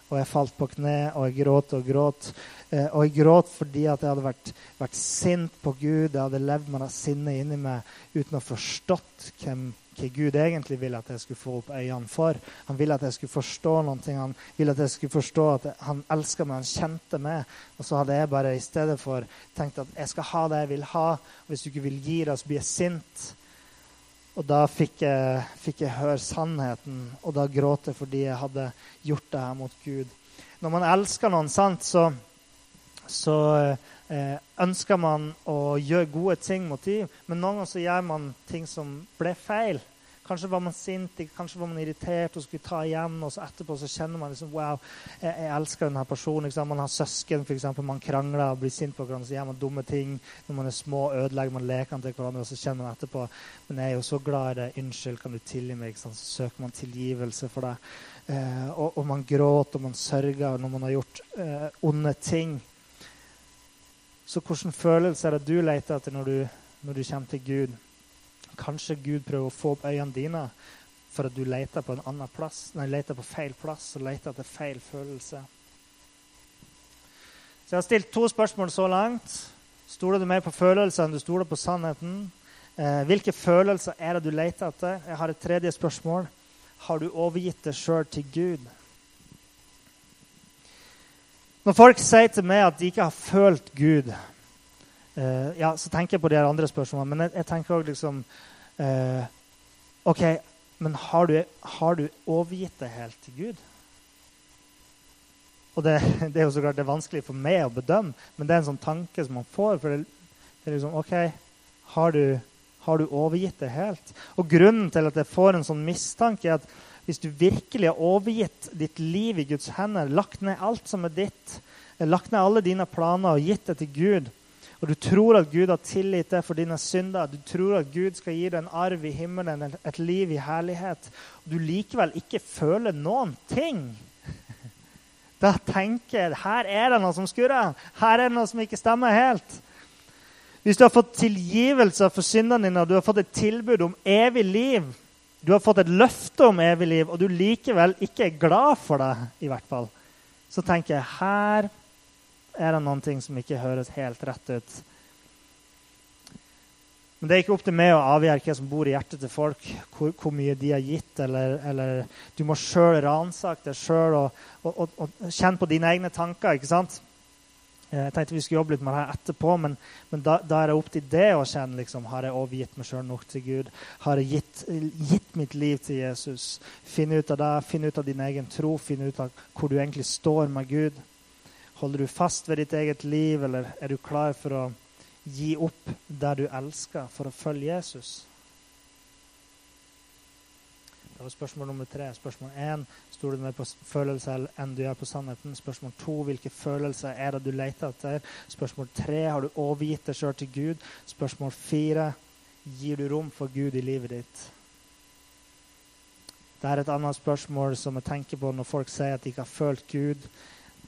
Og 0.08 0.16
jeg 0.16 0.28
falt 0.30 0.54
på 0.56 0.70
kne, 0.72 1.10
og 1.12 1.26
jeg 1.26 1.42
gråt 1.42 1.74
og 1.76 1.82
gråt. 1.84 2.30
Eh, 2.72 2.86
og 2.86 3.04
jeg 3.04 3.18
gråt 3.18 3.50
fordi 3.52 3.82
at 3.92 4.00
jeg 4.00 4.08
hadde 4.08 4.24
vært, 4.24 4.52
vært 4.78 4.96
sint 4.96 5.58
på 5.60 5.74
Gud. 5.76 6.14
Jeg 6.14 6.22
hadde 6.22 6.40
levd 6.40 6.70
med 6.72 6.80
det 6.80 6.88
sinnet 6.94 7.42
inni 7.42 7.58
meg 7.60 7.90
uten 8.14 8.38
å 8.38 8.40
forstått 8.40 9.26
hvem, 9.42 9.66
hva 9.98 10.08
Gud 10.14 10.38
egentlig 10.40 10.78
ville 10.80 11.00
at 11.02 11.10
jeg 11.12 11.20
skulle 11.20 11.42
få 11.42 11.58
opp 11.58 11.68
øynene 11.76 12.08
for. 12.08 12.40
Han 12.70 12.78
ville 12.78 12.96
at 12.96 13.04
jeg 13.04 13.18
skulle 13.18 13.34
forstå 13.34 13.74
noe. 13.84 14.14
Han 14.16 14.32
ville 14.56 14.72
at 14.72 14.80
jeg 14.86 14.94
skulle 14.94 15.16
forstå 15.18 15.48
at 15.58 15.68
han 15.84 16.00
elska 16.16 16.46
meg, 16.48 16.62
han 16.62 16.70
kjente 16.70 17.20
meg. 17.20 17.58
Og 17.76 17.84
så 17.84 18.00
hadde 18.00 18.16
jeg 18.16 18.30
bare 18.32 18.54
i 18.56 18.64
stedet 18.64 18.96
for 19.02 19.28
tenkt 19.58 19.82
at 19.84 19.92
jeg 19.92 20.14
skal 20.14 20.30
ha 20.30 20.46
det 20.48 20.62
jeg 20.64 20.72
vil 20.72 20.88
ha. 20.94 21.08
Hvis 21.50 21.66
du 21.66 21.68
ikke 21.68 21.84
vil 21.90 22.00
gi 22.00 22.22
det, 22.24 22.38
så 22.40 22.48
blir 22.48 22.62
jeg 22.62 22.70
sint. 22.70 23.28
Og 24.38 24.46
da 24.46 24.60
fikk 24.70 25.02
jeg, 25.02 25.42
fikk 25.58 25.80
jeg, 25.82 25.96
høre 25.98 26.18
sannheten, 26.22 27.08
og 27.26 27.34
da 27.34 27.48
gråt 27.50 27.88
jeg 27.90 27.98
fordi 27.98 28.20
jeg 28.22 28.38
hadde 28.38 28.68
gjort 29.02 29.32
det 29.32 29.40
her 29.42 29.56
mot 29.58 29.72
Gud. 29.82 30.12
Når 30.62 30.74
man 30.76 30.86
elsker 30.86 31.32
noen 31.32 31.50
sant, 31.50 31.82
så, 31.82 32.04
så 33.10 33.34
eh, 33.58 34.36
ønsker 34.62 35.00
man 35.02 35.32
å 35.50 35.74
gjøre 35.82 36.10
gode 36.14 36.36
ting 36.46 36.68
mot 36.70 36.86
dem, 36.86 37.10
men 37.26 37.42
noen 37.42 37.58
ganger 37.58 37.70
så 37.72 37.82
gjør 37.82 38.06
man 38.12 38.28
ting 38.46 38.70
som 38.70 38.94
ble 39.18 39.34
feil. 39.38 39.82
Kanskje 40.28 40.50
var 40.52 40.60
man 40.60 40.74
sint, 40.76 41.20
kanskje 41.36 41.60
var 41.60 41.70
man 41.70 41.80
irritert 41.80 42.34
og 42.36 42.42
skulle 42.44 42.64
ta 42.64 42.82
igjen. 42.84 43.14
Og 43.24 43.32
så 43.32 43.40
etterpå 43.46 43.78
så 43.80 43.88
kjenner 43.88 44.20
man 44.20 44.34
liksom 44.34 44.50
Wow, 44.52 44.76
jeg, 45.22 45.32
jeg 45.32 45.52
elsker 45.56 45.88
denne 45.88 46.04
personen. 46.08 46.52
Man 46.68 46.82
har 46.82 46.90
søsken, 46.92 47.46
f.eks. 47.48 47.64
Man 47.80 48.02
krangler 48.04 48.50
og 48.50 48.60
blir 48.60 48.74
sint 48.74 48.96
på 48.96 49.06
hverandre. 49.08 49.30
Så 49.30 49.38
gjør 49.38 49.48
man 49.48 49.62
dumme 49.62 49.86
ting. 49.88 50.18
Når 50.46 50.58
man 50.60 50.68
er 50.68 50.76
små, 50.76 51.02
ødelegger 51.16 51.56
man 51.56 51.66
lekene 51.70 52.04
til 52.04 52.16
hverandre. 52.18 52.44
Og 52.44 52.50
så 52.50 52.60
kjenner 52.60 52.84
man 52.84 52.98
etterpå 52.98 53.24
Men 53.70 53.82
jeg 53.82 53.90
er 53.90 53.96
jo 53.96 54.04
så 54.10 54.20
glad 54.28 54.50
i 54.50 54.60
deg. 54.60 54.78
Unnskyld, 54.84 55.18
kan 55.22 55.32
du 55.32 55.40
tilgi 55.54 55.80
meg? 55.80 55.96
Så 55.96 56.12
søker 56.12 56.66
man 56.66 56.76
tilgivelse 56.76 57.48
for 57.48 57.70
det. 57.70 57.74
Eh, 58.28 58.70
og, 58.74 58.98
og, 58.98 59.04
man 59.08 59.24
gråter 59.24 59.80
og 59.80 59.88
man 59.88 59.96
sørger 59.96 60.60
når 60.60 60.76
man 60.76 60.82
har 60.84 60.96
gjort 60.98 61.20
eh, 61.40 61.68
onde 61.88 62.12
ting. 62.20 62.58
Så 64.28 64.44
hvilken 64.44 64.72
følelse 64.76 65.28
er 65.28 65.38
det 65.38 65.46
du 65.48 65.60
leter 65.64 65.96
etter 65.96 66.12
når 66.12 66.24
du, 66.24 66.38
når 66.84 66.98
du 66.98 67.06
kommer 67.08 67.30
til 67.32 67.46
Gud? 67.46 67.84
Kanskje 68.58 68.98
Gud 69.02 69.26
prøver 69.26 69.46
å 69.46 69.54
få 69.54 69.76
opp 69.76 69.86
øynene 69.88 70.14
dine 70.14 70.48
for 71.12 71.28
at 71.28 71.34
du 71.34 71.44
leter 71.48 71.82
på 71.82 71.96
en 71.96 72.02
annen 72.06 72.30
plass, 72.30 72.72
nei, 72.78 72.86
leter 72.90 73.16
på 73.16 73.24
feil 73.26 73.54
plass 73.58 73.94
og 73.98 74.04
leter 74.06 74.30
etter 74.30 74.46
feil 74.46 74.80
følelse. 74.82 75.40
Så 77.64 77.74
Jeg 77.74 77.76
har 77.76 77.86
stilt 77.86 78.10
to 78.12 78.28
spørsmål 78.28 78.70
så 78.72 78.86
langt. 78.88 79.32
Stoler 79.88 80.18
du 80.18 80.24
mer 80.28 80.40
på 80.44 80.52
følelser 80.52 81.04
enn 81.04 81.16
du 81.16 81.20
stoler 81.20 81.48
på 81.48 81.56
sannheten? 81.56 82.30
Eh, 82.78 83.02
hvilke 83.08 83.32
følelser 83.32 83.96
er 83.98 84.16
det 84.16 84.28
du 84.28 84.30
leter 84.36 84.70
etter? 84.70 85.00
Jeg 85.06 85.16
har 85.20 85.32
et 85.32 85.40
tredje 85.42 85.72
spørsmål. 85.72 86.28
Har 86.86 86.98
du 87.02 87.10
overgitt 87.10 87.64
deg 87.64 87.74
sjøl 87.74 88.06
til 88.06 88.24
Gud? 88.32 88.68
Når 91.66 91.76
folk 91.76 91.98
sier 92.00 92.30
til 92.32 92.46
meg 92.48 92.62
at 92.64 92.78
de 92.78 92.88
ikke 92.88 93.04
har 93.04 93.12
følt 93.12 93.72
Gud, 93.76 94.12
uh, 95.18 95.50
ja, 95.58 95.74
så 95.76 95.90
tenker 95.92 96.16
jeg 96.16 96.22
på 96.24 96.30
de 96.32 96.38
andre 96.40 96.68
spørsmålene. 96.70 97.10
Men 97.10 97.26
jeg, 97.26 97.34
jeg 97.40 97.48
tenker 97.50 97.76
òg 97.78 97.90
liksom 97.90 98.22
uh, 98.78 99.24
OK, 100.08 100.22
men 100.78 100.94
har 100.94 101.26
du, 101.26 101.34
har 101.78 101.98
du, 101.98 102.06
overgitt 102.26 102.78
deg 102.80 102.94
helt 102.94 103.18
til 103.24 103.34
Gud? 103.38 103.64
Og 105.74 105.84
det, 105.86 105.98
det, 106.32 106.36
er 106.36 106.46
jo 106.46 106.54
så 106.54 106.62
klart 106.64 106.78
det 106.78 106.84
er 106.86 106.92
vanskelig 106.92 107.24
for 107.26 107.38
meg 107.38 107.64
å 107.66 107.74
bedømme, 107.74 108.14
men 108.36 108.48
det 108.48 108.54
er 108.54 108.62
en 108.62 108.70
sånn 108.72 108.82
tanke 108.82 109.24
som 109.26 109.40
man 109.40 109.48
får. 109.54 109.82
for 109.82 109.94
det, 109.94 110.04
det 110.62 110.70
er 110.70 110.78
liksom, 110.78 110.94
OK, 110.98 111.14
har 111.94 112.14
du, 112.14 112.24
har 112.86 113.00
du 113.00 113.08
overgitt 113.08 113.60
deg 113.62 113.74
helt? 113.74 114.14
Og 114.38 114.48
grunnen 114.50 114.92
til 114.94 115.10
at 115.10 115.18
jeg 115.18 115.30
får 115.30 115.58
en 115.58 115.66
sånn 115.66 115.84
mistanke, 115.86 116.48
er 116.48 116.60
at 116.60 116.68
hvis 117.08 117.22
du 117.22 117.30
virkelig 117.32 117.88
har 117.88 118.00
overgitt 118.04 118.68
ditt 118.76 118.98
liv 119.00 119.38
i 119.40 119.46
Guds 119.48 119.70
hender, 119.78 120.10
lagt 120.12 120.42
ned 120.44 120.60
alt 120.60 120.90
som 120.90 121.06
er 121.08 121.14
ditt, 121.14 121.54
lagt 122.04 122.34
ned 122.34 122.42
alle 122.42 122.60
dine 122.64 122.84
planer 122.84 123.38
og 123.38 123.46
gitt 123.48 123.70
det 123.70 123.78
til 123.80 123.94
Gud, 123.94 124.28
og 124.78 124.90
du 124.90 124.94
tror 124.94 125.40
at 125.40 125.50
Gud 125.50 125.72
har 125.72 125.80
tilgitt 125.82 126.30
deg 126.30 126.44
for 126.46 126.58
dine 126.58 126.76
synder, 126.78 127.26
du 127.26 127.38
tror 127.46 127.80
at 127.80 127.88
Gud 127.90 128.18
skal 128.18 128.36
gi 128.36 128.46
deg 128.46 128.60
en 128.60 128.70
arv 128.70 129.06
i 129.08 129.14
himmelen, 129.14 129.64
et 129.74 129.98
liv 129.98 130.30
i 130.36 130.42
herlighet, 130.42 131.08
og 131.42 131.50
du 131.50 131.58
likevel 131.58 132.14
ikke 132.20 132.38
føler 132.42 132.94
noen 132.94 133.34
ting 133.50 133.88
Da 135.42 135.52
tenker 135.62 136.18
jeg 136.18 136.38
her 136.42 136.66
er 136.66 136.90
det 136.90 136.98
noe 136.98 137.14
som 137.14 137.26
skurrer. 137.30 137.70
Her 138.00 138.14
er 138.18 138.24
det 138.24 138.34
noe 138.34 138.48
som 138.50 138.58
ikke 138.58 138.78
stemmer 138.78 139.14
helt. 139.14 139.52
Hvis 140.66 140.80
du 140.80 140.82
har 140.82 140.90
fått 140.90 141.12
tilgivelse 141.20 142.08
for 142.10 142.26
syndene 142.26 142.66
dine 142.66 142.82
og 142.82 142.90
du 142.90 142.96
har 142.96 143.04
fått 143.06 143.20
et 143.22 143.30
tilbud 143.38 143.84
om 143.86 143.94
evig 144.02 144.42
liv, 144.42 144.88
du 145.40 145.52
har 145.54 145.62
fått 145.62 145.84
et 145.84 145.92
løfte 145.94 146.48
om 146.50 146.58
evig 146.60 146.88
liv, 146.90 147.10
og 147.10 147.20
du 147.22 147.28
likevel 147.30 147.94
ikke 148.02 148.26
er 148.26 148.40
glad 148.42 148.74
for 148.82 148.98
det, 148.98 149.28
i 149.46 149.50
hvert 149.50 149.66
fall, 149.70 149.86
så 150.50 150.64
tenker 150.66 150.96
jeg 150.96 151.06
her 151.20 151.70
er 152.58 152.74
det 152.74 152.84
noen 152.84 153.02
ting 153.04 153.22
som 153.22 153.38
ikke 153.38 153.60
høres 153.62 153.92
helt 153.96 154.22
rett 154.26 154.54
ut. 154.58 154.78
Men 157.18 157.30
det 157.30 157.34
er 157.34 157.42
ikke 157.42 157.54
opp 157.56 157.64
til 157.66 157.74
meg 157.74 157.92
å 157.96 158.02
avgjøre 158.14 158.42
hva 158.44 158.54
som 158.54 158.68
bor 158.70 158.86
i 158.86 158.92
hjertet 158.94 159.18
til 159.24 159.30
folk, 159.32 159.64
hvor, 159.96 160.12
hvor 160.20 160.34
mye 160.34 160.54
de 160.58 160.70
har 160.70 160.84
gitt. 160.84 161.16
Eller, 161.24 161.56
eller 161.66 162.04
du 162.38 162.44
må 162.46 162.54
sjøl 162.58 163.00
ransake 163.02 163.66
deg 163.66 163.78
sjøl 163.78 164.14
og, 164.20 164.44
og, 164.62 164.70
og, 164.84 164.94
og, 165.02 165.24
kjenne 165.26 165.58
på 165.58 165.70
dine 165.70 165.90
egne 165.90 166.12
tanker. 166.14 166.54
ikke 166.54 166.70
sant? 166.70 167.00
Eh, 167.90 168.04
jeg 168.04 168.14
tenkte 168.14 168.36
vi 168.36 168.44
skulle 168.44 168.60
jobbe 168.60 168.76
litt 168.76 168.86
med 168.86 168.94
det 168.94 169.00
her 169.00 169.12
etterpå, 169.16 169.56
men, 169.64 169.74
men 170.12 170.22
da, 170.22 170.38
da, 170.44 170.62
er 170.62 170.70
det 170.70 170.78
opp 170.78 170.92
til 170.94 171.10
det 171.10 171.28
å 171.34 171.44
kjenne 171.48 171.80
liksom, 171.80 172.06
Har 172.12 172.28
jeg 172.28 172.38
overgitt 172.38 172.78
meg 172.78 172.86
sjøl 172.86 173.06
nok 173.10 173.26
til 173.32 173.46
Gud? 173.48 173.74
Har 174.06 174.22
jeg 174.22 174.30
gitt, 174.36 174.64
gitt, 175.10 175.36
mitt 175.40 175.58
liv 175.58 175.82
til 175.82 176.04
Jesus? 176.04 176.48
Finn 176.86 177.18
ut 177.18 177.34
av 177.34 177.42
det, 177.42 177.52
finn 177.66 177.88
ut 177.88 177.98
av 177.98 178.06
din 178.06 178.26
egen 178.28 178.46
tro, 178.52 178.76
finn 178.78 179.02
ut 179.08 179.22
av 179.26 179.46
hvor 179.58 179.72
du 179.72 179.80
egentlig 179.80 180.06
står 180.06 180.54
med 180.54 180.70
Gud. 180.70 181.06
Holder 181.78 181.98
du 181.98 182.10
fast 182.10 182.48
ved 182.48 182.58
ditt 182.58 182.72
eget 182.74 183.04
liv, 183.04 183.44
eller 183.44 183.70
er 183.80 183.92
du 183.92 183.98
klar 184.02 184.32
for 184.34 184.54
å 184.54 184.64
gi 185.28 185.52
opp 185.56 185.92
der 186.08 186.40
du 186.40 186.48
elsker, 186.48 187.06
for 187.12 187.28
å 187.28 187.34
følge 187.34 187.70
Jesus? 187.70 188.16
Det 191.18 191.24
var 191.24 191.30
spørsmål 191.34 191.66
nummer 191.66 191.86
tre. 191.90 192.12
Spørsmål 192.14 192.50
én 192.62 192.84
stoler 193.10 193.36
du 193.36 193.42
mer 193.42 193.54
på 193.54 193.64
følelser 193.66 194.44
enn 194.62 194.74
du 194.78 194.84
gjør 194.84 195.00
på 195.00 195.06
sannheten. 195.10 195.56
Spørsmål 195.58 195.94
to 195.98 196.14
hvilke 196.28 196.50
følelser 196.54 197.18
er 197.18 197.34
det 197.34 197.40
du 197.42 197.50
leter 197.50 197.90
etter. 197.90 198.22
Spørsmål 198.46 198.90
tre 198.94 199.24
har 199.26 199.42
du 199.42 199.48
overgitt 199.58 200.06
deg 200.06 200.14
sjøl 200.14 200.36
til 200.38 200.52
Gud. 200.54 200.84
Spørsmål 201.10 201.50
fire 201.56 202.12
gir 202.78 203.02
du 203.02 203.08
rom 203.10 203.32
for 203.34 203.50
Gud 203.50 203.74
i 203.74 203.82
livet 203.82 204.14
ditt. 204.14 204.44
Det 206.62 206.70
er 206.70 206.84
et 206.84 206.94
annet 206.94 207.18
spørsmål 207.18 207.74
som 207.78 207.98
jeg 207.98 208.06
tenker 208.06 208.38
på 208.38 208.54
når 208.54 208.66
folk 208.70 208.90
sier 208.90 209.18
at 209.18 209.26
de 209.26 209.34
ikke 209.34 209.42
har 209.42 209.50
følt 209.50 209.84
Gud. 209.90 210.30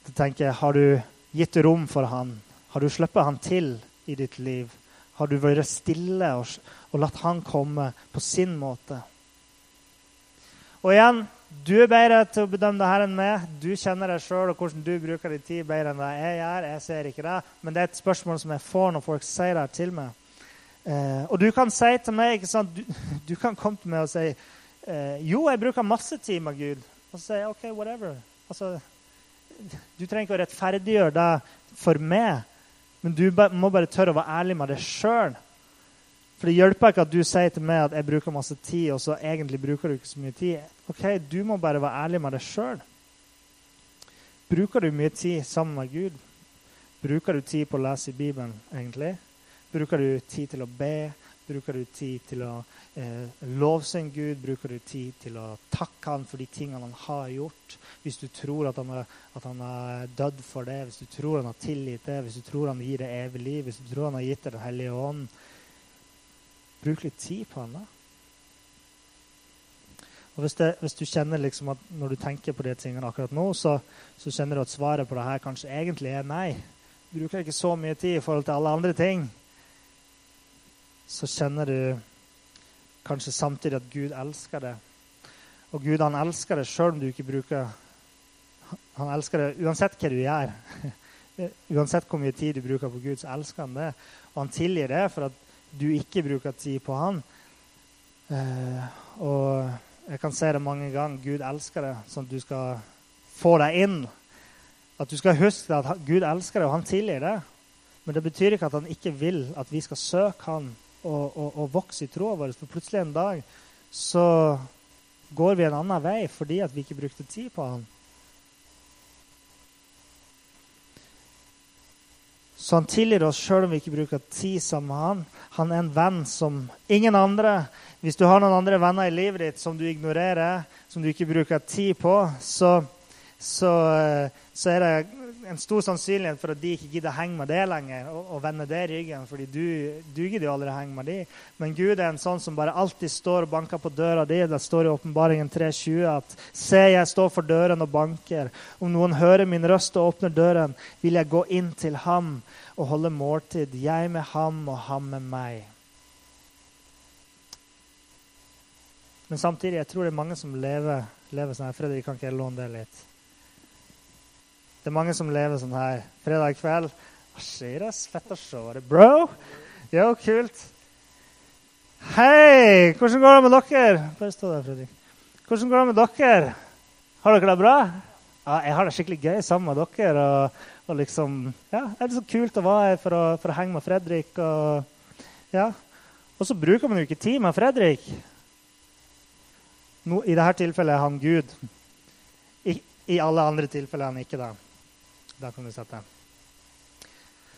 Da 0.06 0.12
tenker 0.24 0.46
jeg, 0.46 0.54
Har 0.54 0.72
du 0.72 1.00
gitt 1.36 1.56
rom 1.56 1.86
for 1.88 2.08
han? 2.10 2.34
Har 2.70 2.80
du 2.80 2.88
sluppet 2.88 3.24
han 3.24 3.38
til 3.38 3.74
i 4.06 4.14
ditt 4.14 4.38
liv? 4.38 4.70
Har 5.18 5.28
du 5.28 5.36
vært 5.36 5.68
stille 5.68 6.32
og, 6.38 6.48
og 6.92 7.02
latt 7.02 7.20
han 7.24 7.42
komme 7.44 7.90
på 8.12 8.22
sin 8.24 8.56
måte? 8.56 9.02
Og 10.80 10.94
igjen, 10.94 11.26
du 11.66 11.74
er 11.82 11.90
bedre 11.90 12.22
til 12.30 12.46
å 12.46 12.48
bedømme 12.48 12.80
det 12.80 12.88
her 12.88 13.02
enn 13.04 13.16
meg. 13.18 13.42
Du 13.60 13.68
kjenner 13.76 14.14
deg 14.14 14.22
sjøl 14.24 14.52
og 14.52 14.62
hvordan 14.62 14.84
du 14.86 14.94
bruker 15.02 15.34
din 15.34 15.42
tid 15.44 15.66
bedre 15.68 15.92
enn 15.92 16.00
det 16.00 16.10
jeg 16.14 16.38
gjør. 16.38 16.68
Jeg 16.70 16.84
ser 16.86 17.08
ikke 17.10 17.26
det. 17.26 17.36
Men 17.60 17.76
det 17.76 17.82
er 17.82 17.90
et 17.90 18.00
spørsmål 18.00 18.40
som 18.40 18.54
jeg 18.54 18.64
får 18.64 18.94
når 18.94 19.04
folk 19.04 19.26
sier 19.26 19.58
det 19.58 19.66
til 19.76 19.92
meg. 19.96 20.16
Eh, 20.88 21.24
og 21.26 21.36
du 21.42 21.50
kan 21.52 21.68
si 21.74 21.90
til 22.00 22.16
meg 22.16 22.38
ikke 22.38 22.48
sant? 22.48 22.72
Du, 22.72 22.86
du 23.28 23.34
kan 23.36 23.58
komme 23.58 23.82
til 23.82 23.92
meg 23.92 24.06
og 24.06 24.12
si 24.12 24.24
eh, 24.30 25.18
jo, 25.26 25.42
jeg 25.50 25.60
bruker 25.66 25.84
masse 25.84 26.16
tid 26.22 26.40
med 26.46 26.56
Gud. 26.56 26.88
Og 27.10 27.18
så 27.18 27.24
sier 27.26 27.42
jeg 27.42 27.52
OK, 27.52 27.66
whatever. 27.76 28.16
Altså, 28.48 28.78
du 29.98 30.06
trenger 30.06 30.26
ikke 30.26 30.36
å 30.36 30.40
rettferdiggjøre 30.40 31.14
det 31.14 31.30
for 31.80 32.00
meg, 32.00 32.42
men 33.00 33.14
du 33.16 33.26
må 33.56 33.70
bare 33.72 33.88
tørre 33.90 34.12
å 34.12 34.18
være 34.18 34.40
ærlig 34.40 34.56
med 34.60 34.72
deg 34.72 34.82
sjøl. 34.84 35.36
For 36.40 36.48
det 36.48 36.56
hjelper 36.56 36.92
ikke 36.92 37.04
at 37.04 37.12
du 37.12 37.20
sier 37.20 37.52
til 37.52 37.64
meg 37.68 37.82
at 37.84 37.94
jeg 37.98 38.06
bruker 38.08 38.32
masse 38.32 38.56
tid, 38.64 38.90
og 38.94 39.00
så 39.04 39.18
egentlig 39.20 39.60
bruker 39.60 39.90
du 39.92 39.98
ikke 39.98 40.08
så 40.08 40.22
mye 40.22 40.36
tid. 40.36 40.62
Ok, 40.88 41.04
Du 41.28 41.42
må 41.44 41.58
bare 41.60 41.82
være 41.82 42.04
ærlig 42.06 42.20
med 42.20 42.32
deg 42.32 42.44
sjøl. 42.44 42.80
Bruker 44.50 44.80
du 44.80 44.90
mye 44.90 45.12
tid 45.12 45.44
sammen 45.44 45.76
med 45.76 45.92
Gud? 45.92 46.16
Bruker 47.02 47.36
du 47.36 47.40
tid 47.40 47.68
på 47.68 47.76
å 47.76 47.84
lese 47.84 48.10
i 48.10 48.16
Bibelen, 48.16 48.54
egentlig? 48.72 49.14
Bruker 49.72 50.00
du 50.00 50.20
tid 50.28 50.50
til 50.50 50.64
å 50.64 50.66
be? 50.66 51.12
Bruker 51.50 51.74
du 51.74 51.84
tid 51.90 52.26
til 52.30 52.44
å 52.46 52.52
eh, 52.94 53.46
lovsynge 53.58 54.14
Gud? 54.14 54.42
Bruker 54.44 54.70
du 54.70 54.78
tid 54.86 55.16
til 55.18 55.38
å 55.40 55.56
takke 55.72 56.12
Han 56.12 56.26
for 56.30 56.38
de 56.38 56.46
tingene 56.46 56.84
Han 56.84 56.98
har 57.08 57.32
gjort? 57.34 57.76
Hvis 58.04 58.20
du 58.22 58.28
tror 58.30 58.70
at 58.70 58.78
Han 58.78 58.92
er, 59.00 59.08
at 59.34 59.48
han 59.48 59.62
er 59.66 60.12
dødd 60.18 60.44
for 60.46 60.68
det, 60.68 60.84
hvis 60.86 61.00
du 61.02 61.08
tror 61.10 61.40
Han 61.40 61.50
har 61.50 61.58
tilgitt 61.58 62.06
det, 62.06 62.20
hvis 62.26 62.38
du 62.38 62.44
tror 62.46 62.70
Han 62.70 62.84
gir 62.86 63.02
deg 63.02 63.16
evig 63.24 63.42
liv, 63.42 63.64
hvis 63.66 63.80
du 63.82 63.88
tror 63.90 64.10
Han 64.10 64.20
har 64.20 64.28
gitt 64.28 64.46
deg 64.46 64.54
Den 64.54 64.68
hellige 64.68 65.00
ånd 65.08 65.40
Bruk 66.84 67.02
litt 67.04 67.18
tid 67.18 67.48
på 67.50 67.64
Han, 67.64 67.80
da. 67.80 67.88
Og 70.36 70.44
hvis, 70.46 70.54
det, 70.56 70.70
hvis, 70.80 70.94
du 70.96 71.04
kjenner 71.04 71.42
liksom 71.42 71.68
at 71.74 71.82
når 71.98 72.14
du 72.14 72.20
tenker 72.22 72.54
på 72.56 72.64
de 72.64 72.72
tingene 72.78 73.04
akkurat 73.10 73.34
nå, 73.34 73.50
så, 73.52 73.74
så, 74.16 74.30
kjenner 74.30 74.56
du 74.56 74.62
at 74.62 74.72
svaret 74.72 75.08
på 75.08 75.18
det 75.18 75.26
her 75.26 75.42
kanskje 75.42 75.74
egentlig 75.74 76.14
er 76.14 76.24
nei. 76.24 76.54
Du 77.10 77.18
bruker 77.18 77.42
ikke 77.42 77.52
så 77.52 77.74
mye 77.76 77.98
tid 77.98 78.16
i 78.16 78.22
forhold 78.24 78.46
til 78.46 78.54
alle 78.54 78.72
andre 78.78 78.94
ting. 78.96 79.26
Så 81.10 81.26
kjenner 81.26 81.66
du 81.66 81.98
kanskje 83.02 83.32
samtidig 83.34 83.80
at 83.80 83.90
Gud 83.90 84.12
elsker 84.14 84.62
deg. 84.62 84.88
Og 85.74 85.82
Gud 85.82 86.02
han 86.04 86.18
elsker 86.20 86.60
deg 86.60 86.68
sjøl 86.70 86.92
om 86.94 87.00
du 87.02 87.08
ikke 87.08 87.26
bruker 87.26 87.70
Han 89.00 89.08
elsker 89.10 89.42
deg 89.42 89.62
uansett 89.64 89.96
hva 89.98 90.08
du 90.12 90.18
gjør. 90.20 90.52
uansett 91.74 92.06
hvor 92.06 92.20
mye 92.22 92.34
tid 92.36 92.54
du 92.54 92.62
bruker 92.62 92.92
på 92.92 93.00
Gud, 93.02 93.18
så 93.18 93.32
elsker 93.34 93.64
han 93.64 93.74
det. 93.74 93.88
Og 94.34 94.42
han 94.44 94.52
tilgir 94.54 94.92
det 94.92 95.00
for 95.10 95.26
at 95.26 95.38
du 95.80 95.88
ikke 95.90 96.22
bruker 96.22 96.54
tid 96.54 96.78
på 96.84 96.94
han. 96.94 97.18
Eh, 98.30 99.00
og 99.24 100.10
jeg 100.12 100.20
kan 100.22 100.36
si 100.36 100.52
det 100.54 100.62
mange 100.62 100.92
ganger. 100.94 101.24
Gud 101.24 101.42
elsker 101.48 101.88
det, 101.88 101.94
sånn 102.12 102.28
at 102.28 102.34
du 102.36 102.44
skal 102.44 102.84
få 103.34 103.56
deg 103.64 103.80
inn. 103.80 103.96
At 105.00 105.10
du 105.10 105.16
skal 105.18 105.38
huske 105.40 105.74
at 105.74 106.04
Gud 106.06 106.22
elsker 106.28 106.60
det, 106.60 106.68
og 106.68 106.76
han 106.76 106.86
tilgir 106.86 107.24
det. 107.24 107.34
Men 108.04 108.14
det 108.14 108.24
betyr 108.28 108.54
ikke 108.54 108.70
at 108.70 108.78
han 108.78 108.86
ikke 108.94 109.14
vil 109.16 109.42
at 109.58 109.72
vi 109.72 109.82
skal 109.82 109.98
søke 109.98 110.46
han 110.46 110.70
og, 111.02 111.36
og, 111.36 111.48
og 111.54 111.72
vokse 111.72 112.04
i 112.04 112.10
troa 112.12 112.36
vår. 112.40 112.52
For 112.58 112.70
plutselig 112.70 113.00
en 113.02 113.14
dag 113.16 113.42
så 113.90 114.58
går 115.30 115.56
vi 115.58 115.66
en 115.66 115.78
annen 115.80 116.02
vei 116.02 116.20
fordi 116.30 116.60
at 116.64 116.74
vi 116.74 116.84
ikke 116.84 116.98
brukte 117.02 117.26
tid 117.28 117.50
på 117.54 117.66
han. 117.66 117.86
Så 122.60 122.76
han 122.76 122.84
tilgir 122.84 123.22
oss 123.24 123.38
sjøl 123.40 123.64
om 123.64 123.70
vi 123.72 123.78
ikke 123.80 123.94
bruker 123.94 124.20
tid 124.28 124.60
sammen 124.60 124.90
med 124.90 125.00
han. 125.00 125.22
Han 125.56 125.70
er 125.72 125.78
en 125.80 125.94
venn 125.94 126.18
som 126.28 126.58
ingen 126.92 127.16
andre. 127.16 127.54
Hvis 128.04 128.18
du 128.20 128.26
har 128.28 128.42
noen 128.42 128.52
andre 128.52 128.76
venner 128.82 129.08
i 129.08 129.14
livet 129.14 129.40
ditt 129.40 129.62
som 129.62 129.78
du 129.78 129.86
ignorerer, 129.88 130.66
som 130.88 131.00
du 131.00 131.08
ikke 131.08 131.28
bruker 131.30 131.62
tid 131.64 131.96
på, 131.98 132.14
så, 132.44 132.82
så, 133.40 133.72
så 134.52 134.74
er 134.74 134.84
det 134.84 134.92
en 135.46 135.58
stor 135.58 135.80
sannsynlighet 135.80 136.40
for 136.40 136.52
at 136.52 136.60
de 136.60 136.72
ikke 136.74 136.88
gidder 136.92 137.10
å 137.10 137.16
henge 137.16 137.38
med 137.38 137.48
det 137.50 137.62
lenger 137.68 138.08
og, 138.12 138.32
og 138.34 138.42
vende 138.44 138.66
det 138.68 138.82
ryggen, 138.90 139.26
fordi 139.28 139.46
du, 139.48 139.64
du 140.14 140.22
gidder 140.26 140.46
jo 140.48 140.52
aldri 140.52 140.70
å 140.72 140.76
henge 140.76 140.96
med 140.96 141.08
de. 141.08 141.16
Men 141.60 141.74
Gud 141.76 141.94
er 141.94 142.08
en 142.08 142.20
sånn 142.20 142.42
som 142.42 142.56
bare 142.58 142.74
alltid 142.76 143.12
står 143.12 143.46
og 143.46 143.52
banker 143.54 143.80
på 143.80 143.92
døra 143.94 144.26
di. 144.28 144.40
Det 144.50 144.60
står 144.60 144.88
i 144.88 144.92
Åpenbaringen 144.92 145.50
3.20 145.52 146.06
at 146.12 146.36
Se, 146.52 146.82
jeg 146.92 147.10
står 147.10 147.32
for 147.32 147.46
døren 147.46 147.84
og 147.84 147.92
banker. 147.92 148.52
Om 148.80 148.92
noen 148.92 149.16
hører 149.20 149.48
min 149.48 149.66
røst 149.70 149.96
og 149.96 150.14
åpner 150.14 150.34
døren, 150.34 150.76
vil 151.00 151.18
jeg 151.20 151.32
gå 151.32 151.44
inn 151.58 151.72
til 151.78 151.98
ham 152.04 152.38
og 152.76 152.90
holde 152.92 153.12
måltid, 153.12 153.76
jeg 153.76 154.10
med 154.12 154.26
ham 154.32 154.64
og 154.68 154.80
ham 154.88 155.12
med 155.14 155.28
meg. 155.32 155.60
Men 159.30 159.38
samtidig 159.38 159.78
jeg 159.78 159.88
tror 159.92 160.04
det 160.04 160.10
er 160.10 160.22
mange 160.22 160.36
som 160.36 160.56
lever, 160.58 161.06
lever 161.36 161.54
sånn. 161.54 161.76
Fredrik, 161.76 162.02
kan 162.06 162.18
ikke 162.18 162.28
jeg 162.32 162.38
låne 162.40 162.58
det 162.58 162.72
litt? 162.74 163.06
Det 164.80 164.88
er 164.88 164.96
mange 164.96 165.12
som 165.12 165.28
lever 165.28 165.58
sånn 165.60 165.74
her. 165.76 165.98
Fredag 166.24 166.56
kveld 166.56 166.88
Hva 166.88 167.42
skjer? 167.44 167.82
det? 167.84 167.90
Fett 168.08 168.30
å 168.32 168.36
se 168.40 168.60
det. 168.72 168.80
Bro? 168.88 169.26
Jo, 169.92 170.06
kult. 170.16 170.62
Hei! 172.14 172.94
Hvordan 172.96 173.20
går 173.20 173.34
det 173.36 173.42
med 173.44 173.54
dere? 173.58 174.06
Bare 174.16 174.32
stå 174.32 174.54
der, 174.54 174.62
Fredrik. 174.64 174.94
Hvordan 175.44 175.68
går 175.68 175.82
det 175.82 175.88
med 175.90 176.00
dere? 176.00 176.54
Har 177.20 177.36
dere 177.36 177.50
det 177.50 177.58
bra? 177.60 177.74
Ja, 178.46 178.56
jeg 178.64 178.76
har 178.78 178.88
det 178.88 178.94
skikkelig 178.96 179.18
gøy 179.20 179.42
sammen 179.44 179.68
med 179.68 179.82
dere. 179.98 180.24
Og, 180.24 180.64
og 180.88 180.98
liksom, 181.02 181.36
ja, 181.74 181.82
det 181.98 182.08
er 182.08 182.16
så 182.16 182.24
kult 182.32 182.56
å 182.56 182.64
være 182.64 182.88
her 182.88 182.98
for 183.04 183.18
å, 183.18 183.20
for 183.42 183.52
å 183.52 183.58
henge 183.60 183.76
med 183.76 183.84
Fredrik. 183.84 184.32
Og, 184.40 185.28
ja. 185.52 185.68
og 186.38 186.48
så 186.48 186.56
bruker 186.56 186.88
man 186.88 187.02
jo 187.02 187.10
ikke 187.10 187.20
tid 187.20 187.36
med 187.44 187.52
Fredrik. 187.52 188.08
No, 190.08 190.24
I 190.24 190.32
dette 190.32 190.62
tilfellet 190.64 190.96
er 190.96 191.04
han 191.04 191.20
Gud. 191.20 191.52
I, 192.64 192.78
I, 193.12 193.20
alle 193.20 193.44
andre 193.44 193.68
tilfeller 193.68 194.08
er 194.08 194.14
han 194.14 194.24
ikke 194.24 194.40
det. 194.40 194.50
Der 195.40 195.50
kan 195.50 195.64
du 195.64 195.72
sette. 195.72 195.98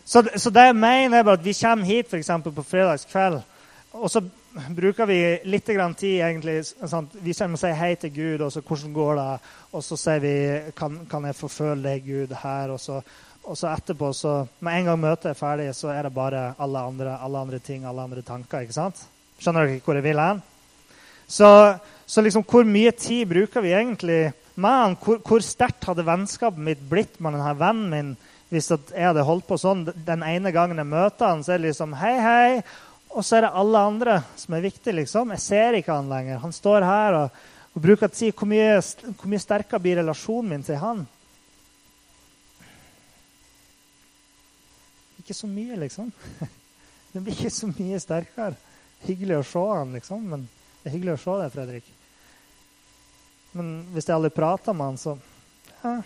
Så, 0.04 0.22
så 0.36 0.50
det 0.50 0.66
jeg 0.68 0.76
mener, 0.76 1.18
er 1.18 1.32
at 1.32 1.44
vi 1.44 1.54
kommer 1.60 1.84
hit 1.84 2.10
for 2.10 2.16
eksempel, 2.16 2.52
på 2.52 2.62
fredagskveld, 2.62 3.40
og 3.92 4.10
så 4.10 4.22
bruker 4.76 5.06
vi 5.06 5.18
litt 5.50 5.66
tid 5.66 6.20
egentlig, 6.20 6.62
sånn, 6.64 7.08
Vi 7.12 7.34
kommer 7.34 7.58
og 7.58 7.60
sier 7.60 7.74
hei 7.74 7.94
til 7.96 8.12
Gud, 8.14 8.40
og 8.40 8.52
så 8.52 8.60
'Hvordan 8.60 8.92
går 8.92 9.14
det?' 9.16 9.40
Og 9.72 9.82
så 9.82 9.96
sier 9.96 10.20
vi 10.20 10.72
'Kan, 10.76 11.06
kan 11.10 11.24
jeg 11.24 11.34
forføle 11.34 11.82
deg, 11.82 12.04
Gud, 12.06 12.36
her?' 12.42 12.70
Og 12.70 12.80
så, 12.80 13.02
og 13.44 13.56
så 13.56 13.66
etterpå, 13.68 14.12
så 14.12 14.46
med 14.60 14.78
en 14.78 14.84
gang 14.84 15.00
møtet 15.00 15.30
er 15.30 15.34
ferdig, 15.34 15.74
så 15.74 15.88
er 15.88 16.02
det 16.02 16.14
bare 16.14 16.54
alle 16.58 16.78
andre, 16.78 17.18
alle 17.22 17.38
andre 17.38 17.58
ting, 17.58 17.84
alle 17.84 18.02
andre 18.02 18.22
tanker. 18.22 18.60
ikke 18.60 18.72
sant? 18.72 19.06
Skjønner 19.40 19.66
dere 19.66 19.80
hvor 19.80 19.94
jeg 19.94 20.02
vil 20.02 20.18
hen? 20.20 20.42
Så, 21.26 21.78
så 22.06 22.20
liksom, 22.20 22.44
hvor 22.44 22.64
mye 22.64 22.90
tid 22.90 23.26
bruker 23.26 23.60
vi 23.60 23.72
egentlig 23.72 24.32
med 24.54 24.78
han? 24.82 24.96
Hvor, 25.00 25.20
hvor 25.24 25.44
sterkt 25.44 25.86
hadde 25.88 26.04
vennskapet 26.06 26.60
mitt 26.60 26.82
blitt 26.90 27.18
med 27.20 27.36
denne 27.36 27.54
vennen 27.58 27.90
min 27.92 28.12
hvis 28.52 28.68
jeg 28.68 29.06
hadde 29.06 29.24
holdt 29.24 29.46
på 29.48 29.56
sånn? 29.56 29.86
Den 30.04 30.24
ene 30.26 30.52
gangen 30.52 30.80
jeg 30.80 30.90
møter 30.90 31.30
han, 31.30 31.44
så 31.44 31.54
er 31.54 31.62
det 31.62 31.70
liksom 31.70 31.94
hei, 31.96 32.16
hei. 32.20 32.48
Og 33.12 33.24
så 33.24 33.38
er 33.38 33.46
det 33.46 33.56
alle 33.60 33.80
andre 33.92 34.18
som 34.40 34.56
er 34.56 34.64
viktige. 34.64 34.96
liksom. 35.00 35.32
Jeg 35.36 35.44
ser 35.44 35.78
ikke 35.78 35.96
han 35.96 36.12
lenger. 36.12 36.40
Han 36.44 36.52
står 36.52 36.84
her 36.84 37.16
og, 37.16 37.40
og 37.72 37.84
bruker 37.84 38.12
tid. 38.12 38.32
Hvor 38.36 38.48
mye, 38.48 38.76
hvor 38.80 39.32
mye 39.32 39.42
sterkere 39.42 39.80
blir 39.80 40.00
relasjonen 40.00 40.52
min 40.52 40.64
til 40.66 40.80
han? 40.80 41.04
Ikke 45.22 45.36
så 45.36 45.48
mye, 45.48 45.76
liksom. 45.84 46.12
Det 47.12 47.20
blir 47.20 47.36
ikke 47.36 47.52
så 47.52 47.68
mye 47.68 47.98
sterkere. 48.00 48.56
Hyggelig 49.04 49.40
å 49.40 49.48
se 49.48 49.64
han, 49.68 49.92
liksom. 49.96 50.22
Men 50.32 50.46
det 50.82 50.88
er 50.88 50.96
hyggelig 50.96 51.18
å 51.18 51.22
se 51.24 51.34
deg, 51.42 51.52
Fredrik. 51.52 51.90
Men 53.52 53.72
hvis 53.92 54.08
jeg 54.08 54.16
aldri 54.16 54.32
prater 54.34 54.76
med 54.76 54.92
han, 54.92 54.98
så 55.00 55.16
ja. 55.82 56.00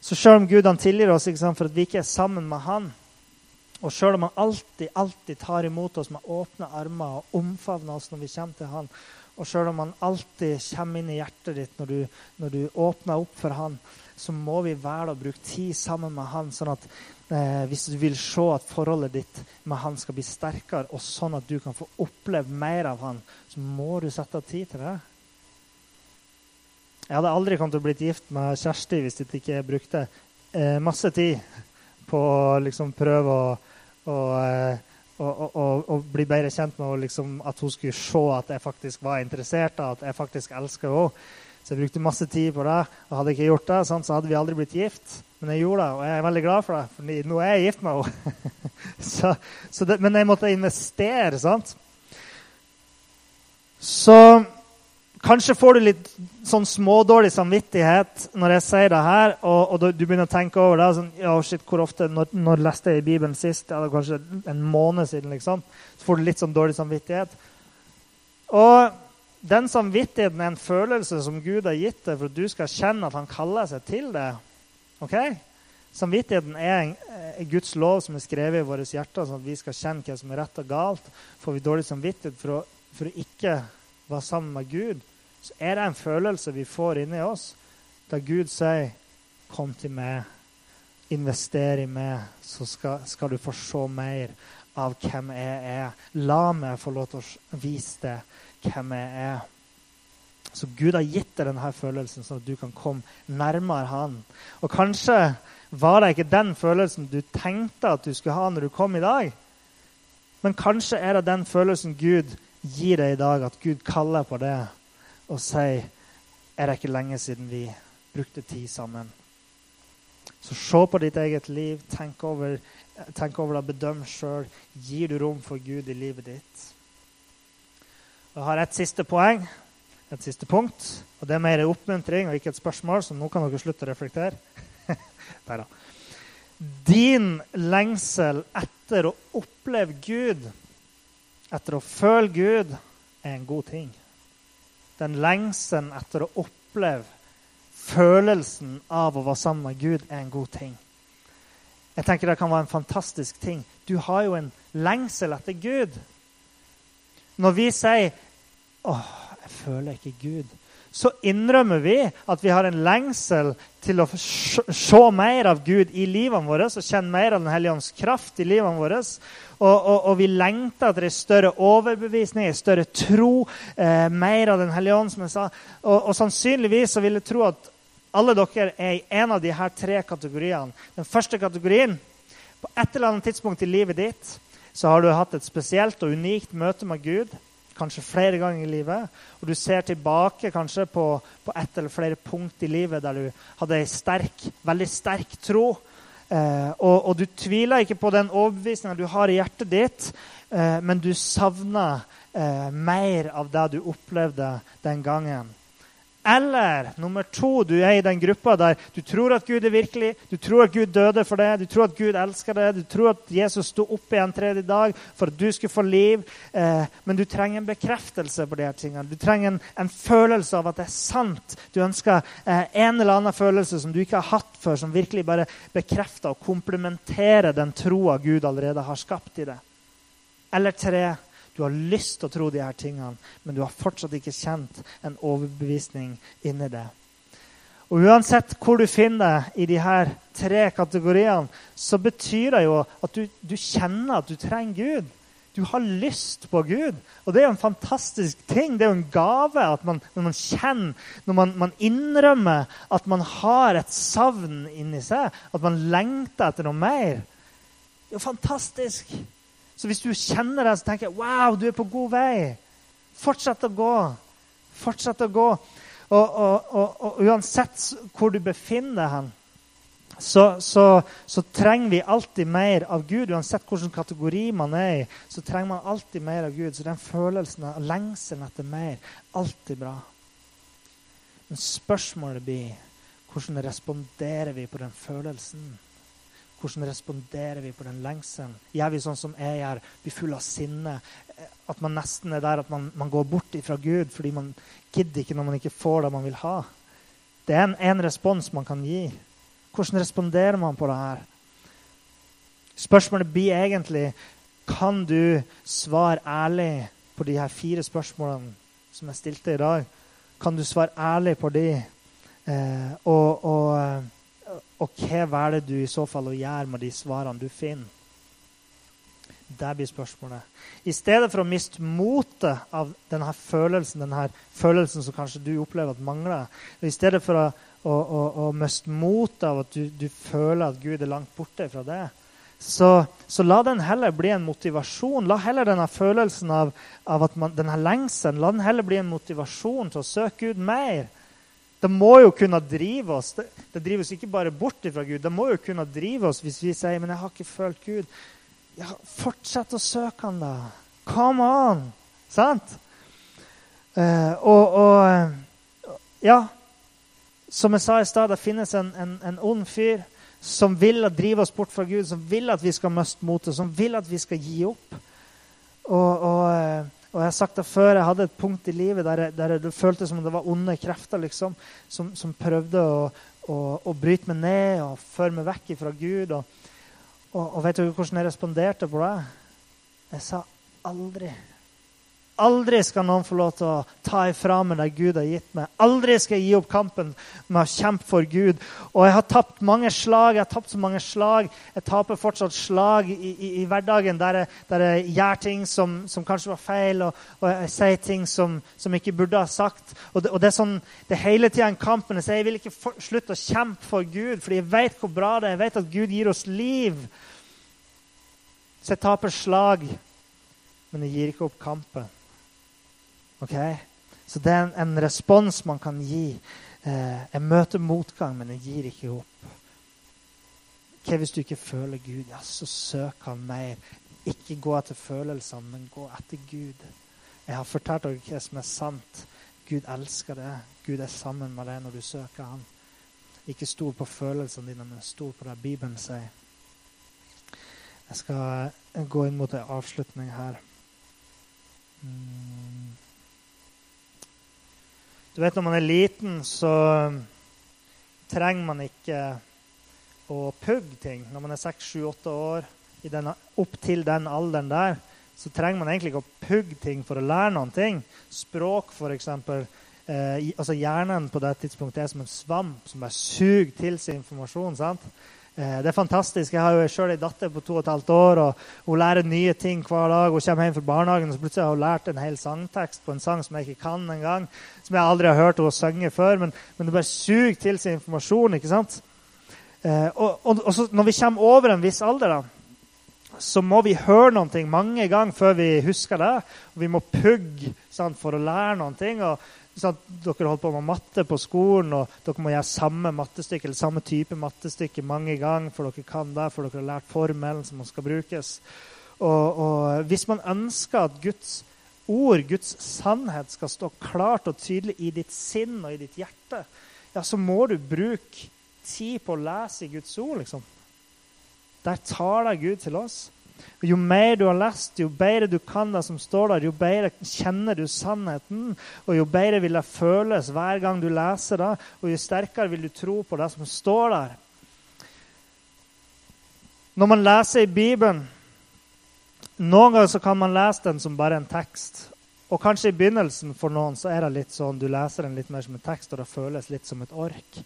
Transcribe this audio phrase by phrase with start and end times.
[0.00, 2.64] Så sjøl om Gud han tilgir oss sant, for at vi ikke er sammen med
[2.64, 2.88] han,
[3.80, 8.10] og sjøl om han alltid alltid tar imot oss med åpne armer og omfavner oss
[8.10, 8.88] når vi kommer til han,
[9.36, 12.00] og sjøl om han alltid kommer inn i hjertet ditt når du,
[12.40, 13.78] når du åpner opp for han,
[14.16, 16.88] så må vi være og bruke tid sammen med han, sånn at
[17.30, 21.38] eh, hvis du vil se at forholdet ditt med han skal bli sterkere, og sånn
[21.38, 24.84] at du kan få oppleve mer av han, så må du sette av tid til
[24.84, 24.98] det.
[27.08, 30.04] Jeg hadde aldri kommet til å bli gift med Kjersti hvis jeg ikke brukte
[30.52, 31.40] eh, masse tid
[32.10, 33.50] på å liksom prøve å
[34.08, 34.16] å,
[35.20, 39.04] å, å, og, bli bedre kjent med liksom, at hun skulle se at jeg faktisk
[39.04, 41.24] var interessert, at jeg faktisk elsker henne.
[41.60, 42.78] Så jeg brukte masse tid på det.
[43.10, 45.18] og Hadde jeg ikke gjort det, sånn, så hadde vi aldri blitt gift.
[45.40, 47.66] Men jeg gjorde det, og jeg er veldig glad for det, for nå er jeg
[47.70, 50.00] gift med henne.
[50.04, 51.74] men jeg måtte investere, sant?
[53.80, 54.18] Så
[55.20, 56.06] Kanskje får du litt
[56.48, 60.80] sånn smådårlig samvittighet når jeg sier det her, og, og du begynner å tenke over
[60.80, 60.86] det.
[60.96, 63.68] Sånn, ja, shit, hvor ofte, når, når leste jeg i Bibelen sist?
[63.68, 64.16] Ja, kanskje
[64.48, 65.28] en måned siden.
[65.34, 65.60] liksom.
[66.00, 67.34] Så får du litt sånn dårlig samvittighet.
[68.56, 68.96] Og
[69.52, 73.12] den samvittigheten er en følelse som Gud har gitt deg for at du skal kjenne
[73.12, 74.30] at han kaller seg til det.
[75.00, 75.16] Ok?
[75.92, 76.94] Samvittigheten er
[77.40, 80.16] er Guds lov som er skrevet i våre hjerter, sånn at vi skal kjenne hva
[80.18, 81.06] som er rett og galt.
[81.40, 82.60] Får vi dårlig samvittighet for å,
[82.96, 83.54] for å ikke
[84.10, 85.00] være sammen med Gud,
[85.40, 87.54] så er det en følelse vi får inni oss
[88.10, 88.90] da Gud sier
[89.50, 90.22] 'Kom til meg,
[91.10, 94.30] invester i meg, så skal, skal, du få se mer
[94.76, 95.92] av hvem jeg er'.
[96.14, 98.20] La meg få lov til å vise deg
[98.62, 99.40] hvem jeg er.
[100.52, 104.16] Så Gud har gitt deg denne følelsen, sånn at du kan komme nærmere Han.
[104.60, 105.36] Og kanskje
[105.70, 109.04] var det ikke den følelsen du tenkte at du skulle ha når du kom i
[109.04, 109.30] dag.
[110.42, 114.40] Men kanskje er det den følelsen Gud gir deg i dag, at Gud kaller på
[114.40, 114.58] det
[115.30, 115.86] og sier
[116.60, 117.62] Er det ikke lenge siden vi
[118.12, 119.08] brukte tid sammen?
[120.40, 121.80] Så se på ditt eget liv.
[121.88, 122.58] Tenk over,
[123.16, 124.44] tenk over det, bedøm sjøl.
[124.74, 126.66] Gir du rom for Gud i livet ditt?
[128.34, 129.40] Jeg har et siste poeng,
[130.10, 131.04] et siste punkt.
[131.20, 133.86] og Det er mer en oppmuntring og ikke et spørsmål, så nå kan dere slutte
[133.86, 134.36] å reflektere.
[135.48, 135.66] Neida.
[136.86, 140.44] Din lengsel etter å oppleve Gud,
[141.50, 142.76] etter å føle Gud,
[143.24, 143.88] er en god ting
[145.00, 147.06] den lengselen etter å oppleve
[147.80, 150.74] følelsen av å være sammen med Gud, er en god ting.
[151.96, 153.64] Jeg tenker Det kan være en fantastisk ting.
[153.88, 155.96] Du har jo en lengsel etter Gud.
[157.36, 158.12] Når vi sier
[158.84, 160.58] 'Åh, jeg føler ikke Gud',
[160.90, 166.06] så innrømmer vi at vi har en lengsel til å se mer av Gud i
[166.10, 168.98] livene våre og kjenne mer av Den hellige ånds kraft i livene våre.
[169.60, 174.58] Og, og, og, vi lengter etter en større overbevisning, en større tro, eh, mer av
[174.58, 175.44] Den hellige ånd, som jeg sa.
[175.84, 177.70] Og, og, sannsynligvis så vil jeg tro at
[178.10, 180.74] alle dere er i en av de her tre kategoriene.
[180.96, 182.00] Den første kategorien
[182.60, 184.34] På et eller annet tidspunkt i livet ditt
[184.76, 187.30] så har du hatt et spesielt og unikt møte med Gud
[187.76, 189.20] kanskje flere ganger i livet.
[189.40, 191.04] Og du ser tilbake kanskje på,
[191.44, 195.68] på ett eller flere punkt i livet der du hadde sterk, veldig sterk tro.
[196.30, 200.10] Eh, og, og, du tviler ikke på den overbevisninga du har i hjertet ditt,
[200.54, 204.52] eh, men du savner eh, mer av det du opplevde
[204.84, 205.50] den gangen.
[206.22, 210.10] Eller nummer to, du er i den gruppa der du tror at Gud er virkelig,
[210.28, 213.14] du tror at Gud døde for deg, du tror at Gud elsker deg, du tror
[213.14, 216.26] at Jesus sto opp igjen tredje dag for at du skulle få liv.
[216.52, 219.06] Eh, men du trenger en bekreftelse på de her tingene.
[219.08, 221.56] Du trenger en, en følelse av at det er sant.
[221.72, 225.24] Du ønsker eh, en eller annen følelse som du ikke har hatt før, som virkelig
[225.24, 229.66] bare bekrefter og komplementerer den troa Gud allerede har skapt i deg.
[230.52, 231.04] Eller tre,
[231.60, 234.80] du har lyst til å tro de her tingene, men du har fortsatt ikke kjent
[235.04, 236.14] en overbevisning
[236.48, 236.86] inni det.
[237.90, 242.76] Og Uansett hvor du finner deg i de her tre kategoriene, så betyr det jo
[242.80, 245.16] at du, du kjenner at du trenger Gud.
[245.58, 247.00] Du har lyst på Gud.
[247.26, 248.78] Og det er jo en fantastisk ting.
[248.78, 253.10] Det er jo en gave at man, når man kjenner, når man, man, innrømmer at
[253.10, 257.20] man har et savn inni seg, at man lengter etter noe mer.
[258.06, 259.10] Det er jo fantastisk.
[259.80, 262.34] Så hvis du kjenner det, så tenker jeg wow, du er på god vei.
[263.16, 263.94] Fortsett å gå.
[264.76, 265.46] Fortsett å gå.
[266.10, 267.86] Og, og, og, og uansett
[268.18, 269.30] hvor du befinner deg
[270.20, 273.30] så, så, så, trenger vi alltid mer av Gud.
[273.32, 276.76] Uansett hvilken kategori man er i, så trenger man alltid mer av Gud.
[276.76, 278.98] Så den følelsen av lengselen etter mer,
[279.32, 279.94] alltid bra.
[281.48, 282.74] Men spørsmålet blir
[283.32, 285.70] hvordan responderer vi på den følelsen?
[286.60, 288.52] Hvordan responderer vi på den lengselen?
[288.76, 290.98] Gjør vi sånn som jeg gjør, blir full av sinne?
[291.72, 294.52] At man nesten er der at man, man går bort fra Gud fordi man
[294.92, 296.58] gidder ikke når man ikke får det man vil ha?
[297.48, 299.06] Det er en, en respons man kan gi.
[299.72, 301.24] Hvordan responderer man på det her?
[302.80, 304.10] Spørsmålet blir egentlig
[304.68, 308.54] kan du svare ærlig på de her fire spørsmålene
[308.92, 309.84] som jeg stilte i dag.
[310.40, 311.82] Kan du svare ærlig på de?
[312.46, 314.04] Eh, og, og
[314.80, 317.88] og hva velger du i så fall å gjøre med de svarene du finner?
[319.50, 320.46] Det blir spørsmålet.
[320.86, 325.96] I stedet for å miste motet av denne følelsen, denne følelsen som kanskje du opplever
[325.96, 326.46] at mangler,
[326.86, 327.46] i stedet for å,
[327.82, 331.66] å, å, å miste motet av at du, du, føler at Gud er langt borte
[331.72, 332.04] fra det,
[332.60, 332.92] så,
[333.26, 335.26] så, la den heller bli en motivasjon.
[335.26, 336.74] La heller denne følelsen av,
[337.08, 340.60] av at man, denne lengselen la den heller bli en motivasjon til å søke Gud
[340.60, 341.08] mer
[341.80, 343.32] det må jo kunne drive oss.
[343.38, 345.22] Det, det driver oss ikke bare bort fra Gud.
[345.22, 348.20] Det må jo kunne drive oss hvis vi sier men jeg har ikke følt Gud.
[348.76, 350.54] Ja, fortsett å søke han da.
[351.08, 351.82] Come on!
[352.30, 352.76] Sant?
[353.96, 356.44] Uh, og, og, ja
[357.50, 360.04] Som jeg sa i stad, det finnes en, en, en ond fyr
[360.40, 363.68] som vil drive oss bort fra Gud, som vil at vi skal miste motet, som
[363.76, 364.94] vil at vi skal gi opp.
[365.90, 369.04] Og, og eh, og jeg har sagt det før, jeg hadde et punkt i livet
[369.06, 371.56] der, jeg, der det føltes som om det var onde krefter liksom,
[371.90, 373.00] som, som, prøvde å,
[373.50, 376.36] å, å, bryte meg ned og føre meg vekk fra Gud.
[376.38, 376.68] Og,
[377.32, 379.14] og, og vet du hvordan jeg responderte på det?
[380.14, 380.44] Jeg sa
[380.86, 381.32] aldri.
[382.40, 385.68] Aldri skal noen få lov til å ta ifra meg det Gud har gitt meg.
[385.84, 387.10] Aldri skal jeg gi opp kampen
[387.48, 388.60] med å kjempe for Gud.
[388.94, 390.38] Og jeg har tapt mange slag.
[390.38, 391.50] Jeg har tapt så mange slag.
[391.74, 395.96] Jeg taper fortsatt slag i, i, i hverdagen der jeg, der jeg, gjør ting som,
[396.08, 399.50] som kanskje var feil, og, og, jeg sier ting som, som jeg ikke burde ha
[399.50, 399.96] sagt.
[400.14, 402.08] Og det, og det er sånn, det er hele tida en kamp.
[402.08, 405.34] Men jeg vil ikke for, slutte å kjempe for Gud, fordi jeg vet hvor bra
[405.38, 405.58] det er.
[405.58, 407.04] Jeg vet at Gud gir oss liv.
[408.80, 409.84] Så jeg taper slag,
[410.90, 412.08] men jeg gir ikke opp kampen.
[413.40, 413.76] Okay?
[414.26, 416.38] Så det er en, en, respons man kan gi.
[416.84, 419.48] Eh, jeg møter motgang, men jeg gir ikke opp.
[421.06, 423.80] Hva hvis du ikke føler Gud, ja, så søk han mer.
[424.28, 426.84] Ikke gå etter følelsene, men gå etter Gud.
[427.46, 429.24] Jeg har fortalt dere hva som er sant.
[429.70, 430.52] Gud elsker det.
[430.86, 432.62] Gud er sammen med deg når du søker Han.
[433.50, 436.28] Ikke stol på følelsene dine, men stol på det Bibelen sier.
[438.10, 440.58] Jeg skal gå inn mot en avslutning her.
[442.02, 443.09] Mm.
[445.30, 446.70] Du vet, Når man er liten, så
[448.32, 449.18] trenger man ikke
[450.26, 451.22] å pugge ting.
[451.30, 452.66] Når man er seks, sju, åtte år,
[453.06, 453.30] den,
[453.62, 454.98] opp til den alderen der,
[455.38, 458.00] så trenger man egentlig ikke å pugge ting for å lære noen ting.
[458.34, 459.28] Språk, f.eks.
[459.30, 464.18] eh, altså Hjernen på det tidspunktet er som en svamp som bare suger til seg
[464.18, 464.80] informasjon.
[464.82, 465.06] sant?
[465.58, 466.52] Eh, det er fantastisk.
[466.54, 468.40] Jeg har jo sjøl ei datter på to og et halvt år.
[468.44, 470.30] og Hun lærer nye ting hver dag.
[470.30, 473.12] Hun kommer hjem fra barnehagen og så plutselig har hun lært en hel sangtekst på
[473.12, 474.48] en sang som jeg ikke kan engang.
[474.84, 476.38] Som jeg aldri har hørt henne synge før.
[476.38, 478.54] Men, men det bare suger til seg informasjon.
[478.54, 479.02] ikke sant?
[479.82, 482.42] Eh, og, og, og så, når vi kommer over en viss alder, da,
[483.40, 486.34] så må vi høre noe mange ganger før vi husker det.
[486.74, 488.92] Og vi må pugge sant, for å lære noe.
[488.94, 493.68] Og, sant, dere holder på med matte på skolen, og dere må gjøre samme mattestykke
[493.68, 497.64] eller samme type mattestykke mange ganger, for dere kan det, for dere har lært formelen
[497.66, 498.58] som skal brukes.
[499.20, 501.60] Og, og hvis man ønsker at Guds
[502.10, 506.64] ord, Guds sannhet, skal stå klart og tydelig i ditt sinn og i ditt hjerte,
[507.14, 508.48] ja, så må du bruke
[508.86, 510.38] tid på å lese i Guds ord.
[510.42, 510.62] liksom.
[511.84, 513.30] Der taler Gud til oss.
[513.84, 517.10] Jo mer du har lest, jo bedre du kan det som står der, jo bedre
[517.24, 518.74] kjenner du sannheten,
[519.06, 521.70] og jo bedre vil det føles hver gang du leser det,
[522.00, 524.36] og jo sterkere vil du tro på det som står der.
[527.00, 528.26] Når man leser i Bibelen
[529.60, 532.06] Noen ganger så kan man lese den som bare en tekst.
[532.48, 535.50] Og kanskje i begynnelsen for noen så er det litt sånn, du leser den litt
[535.52, 537.58] mer som en tekst, og det føles litt som et ork.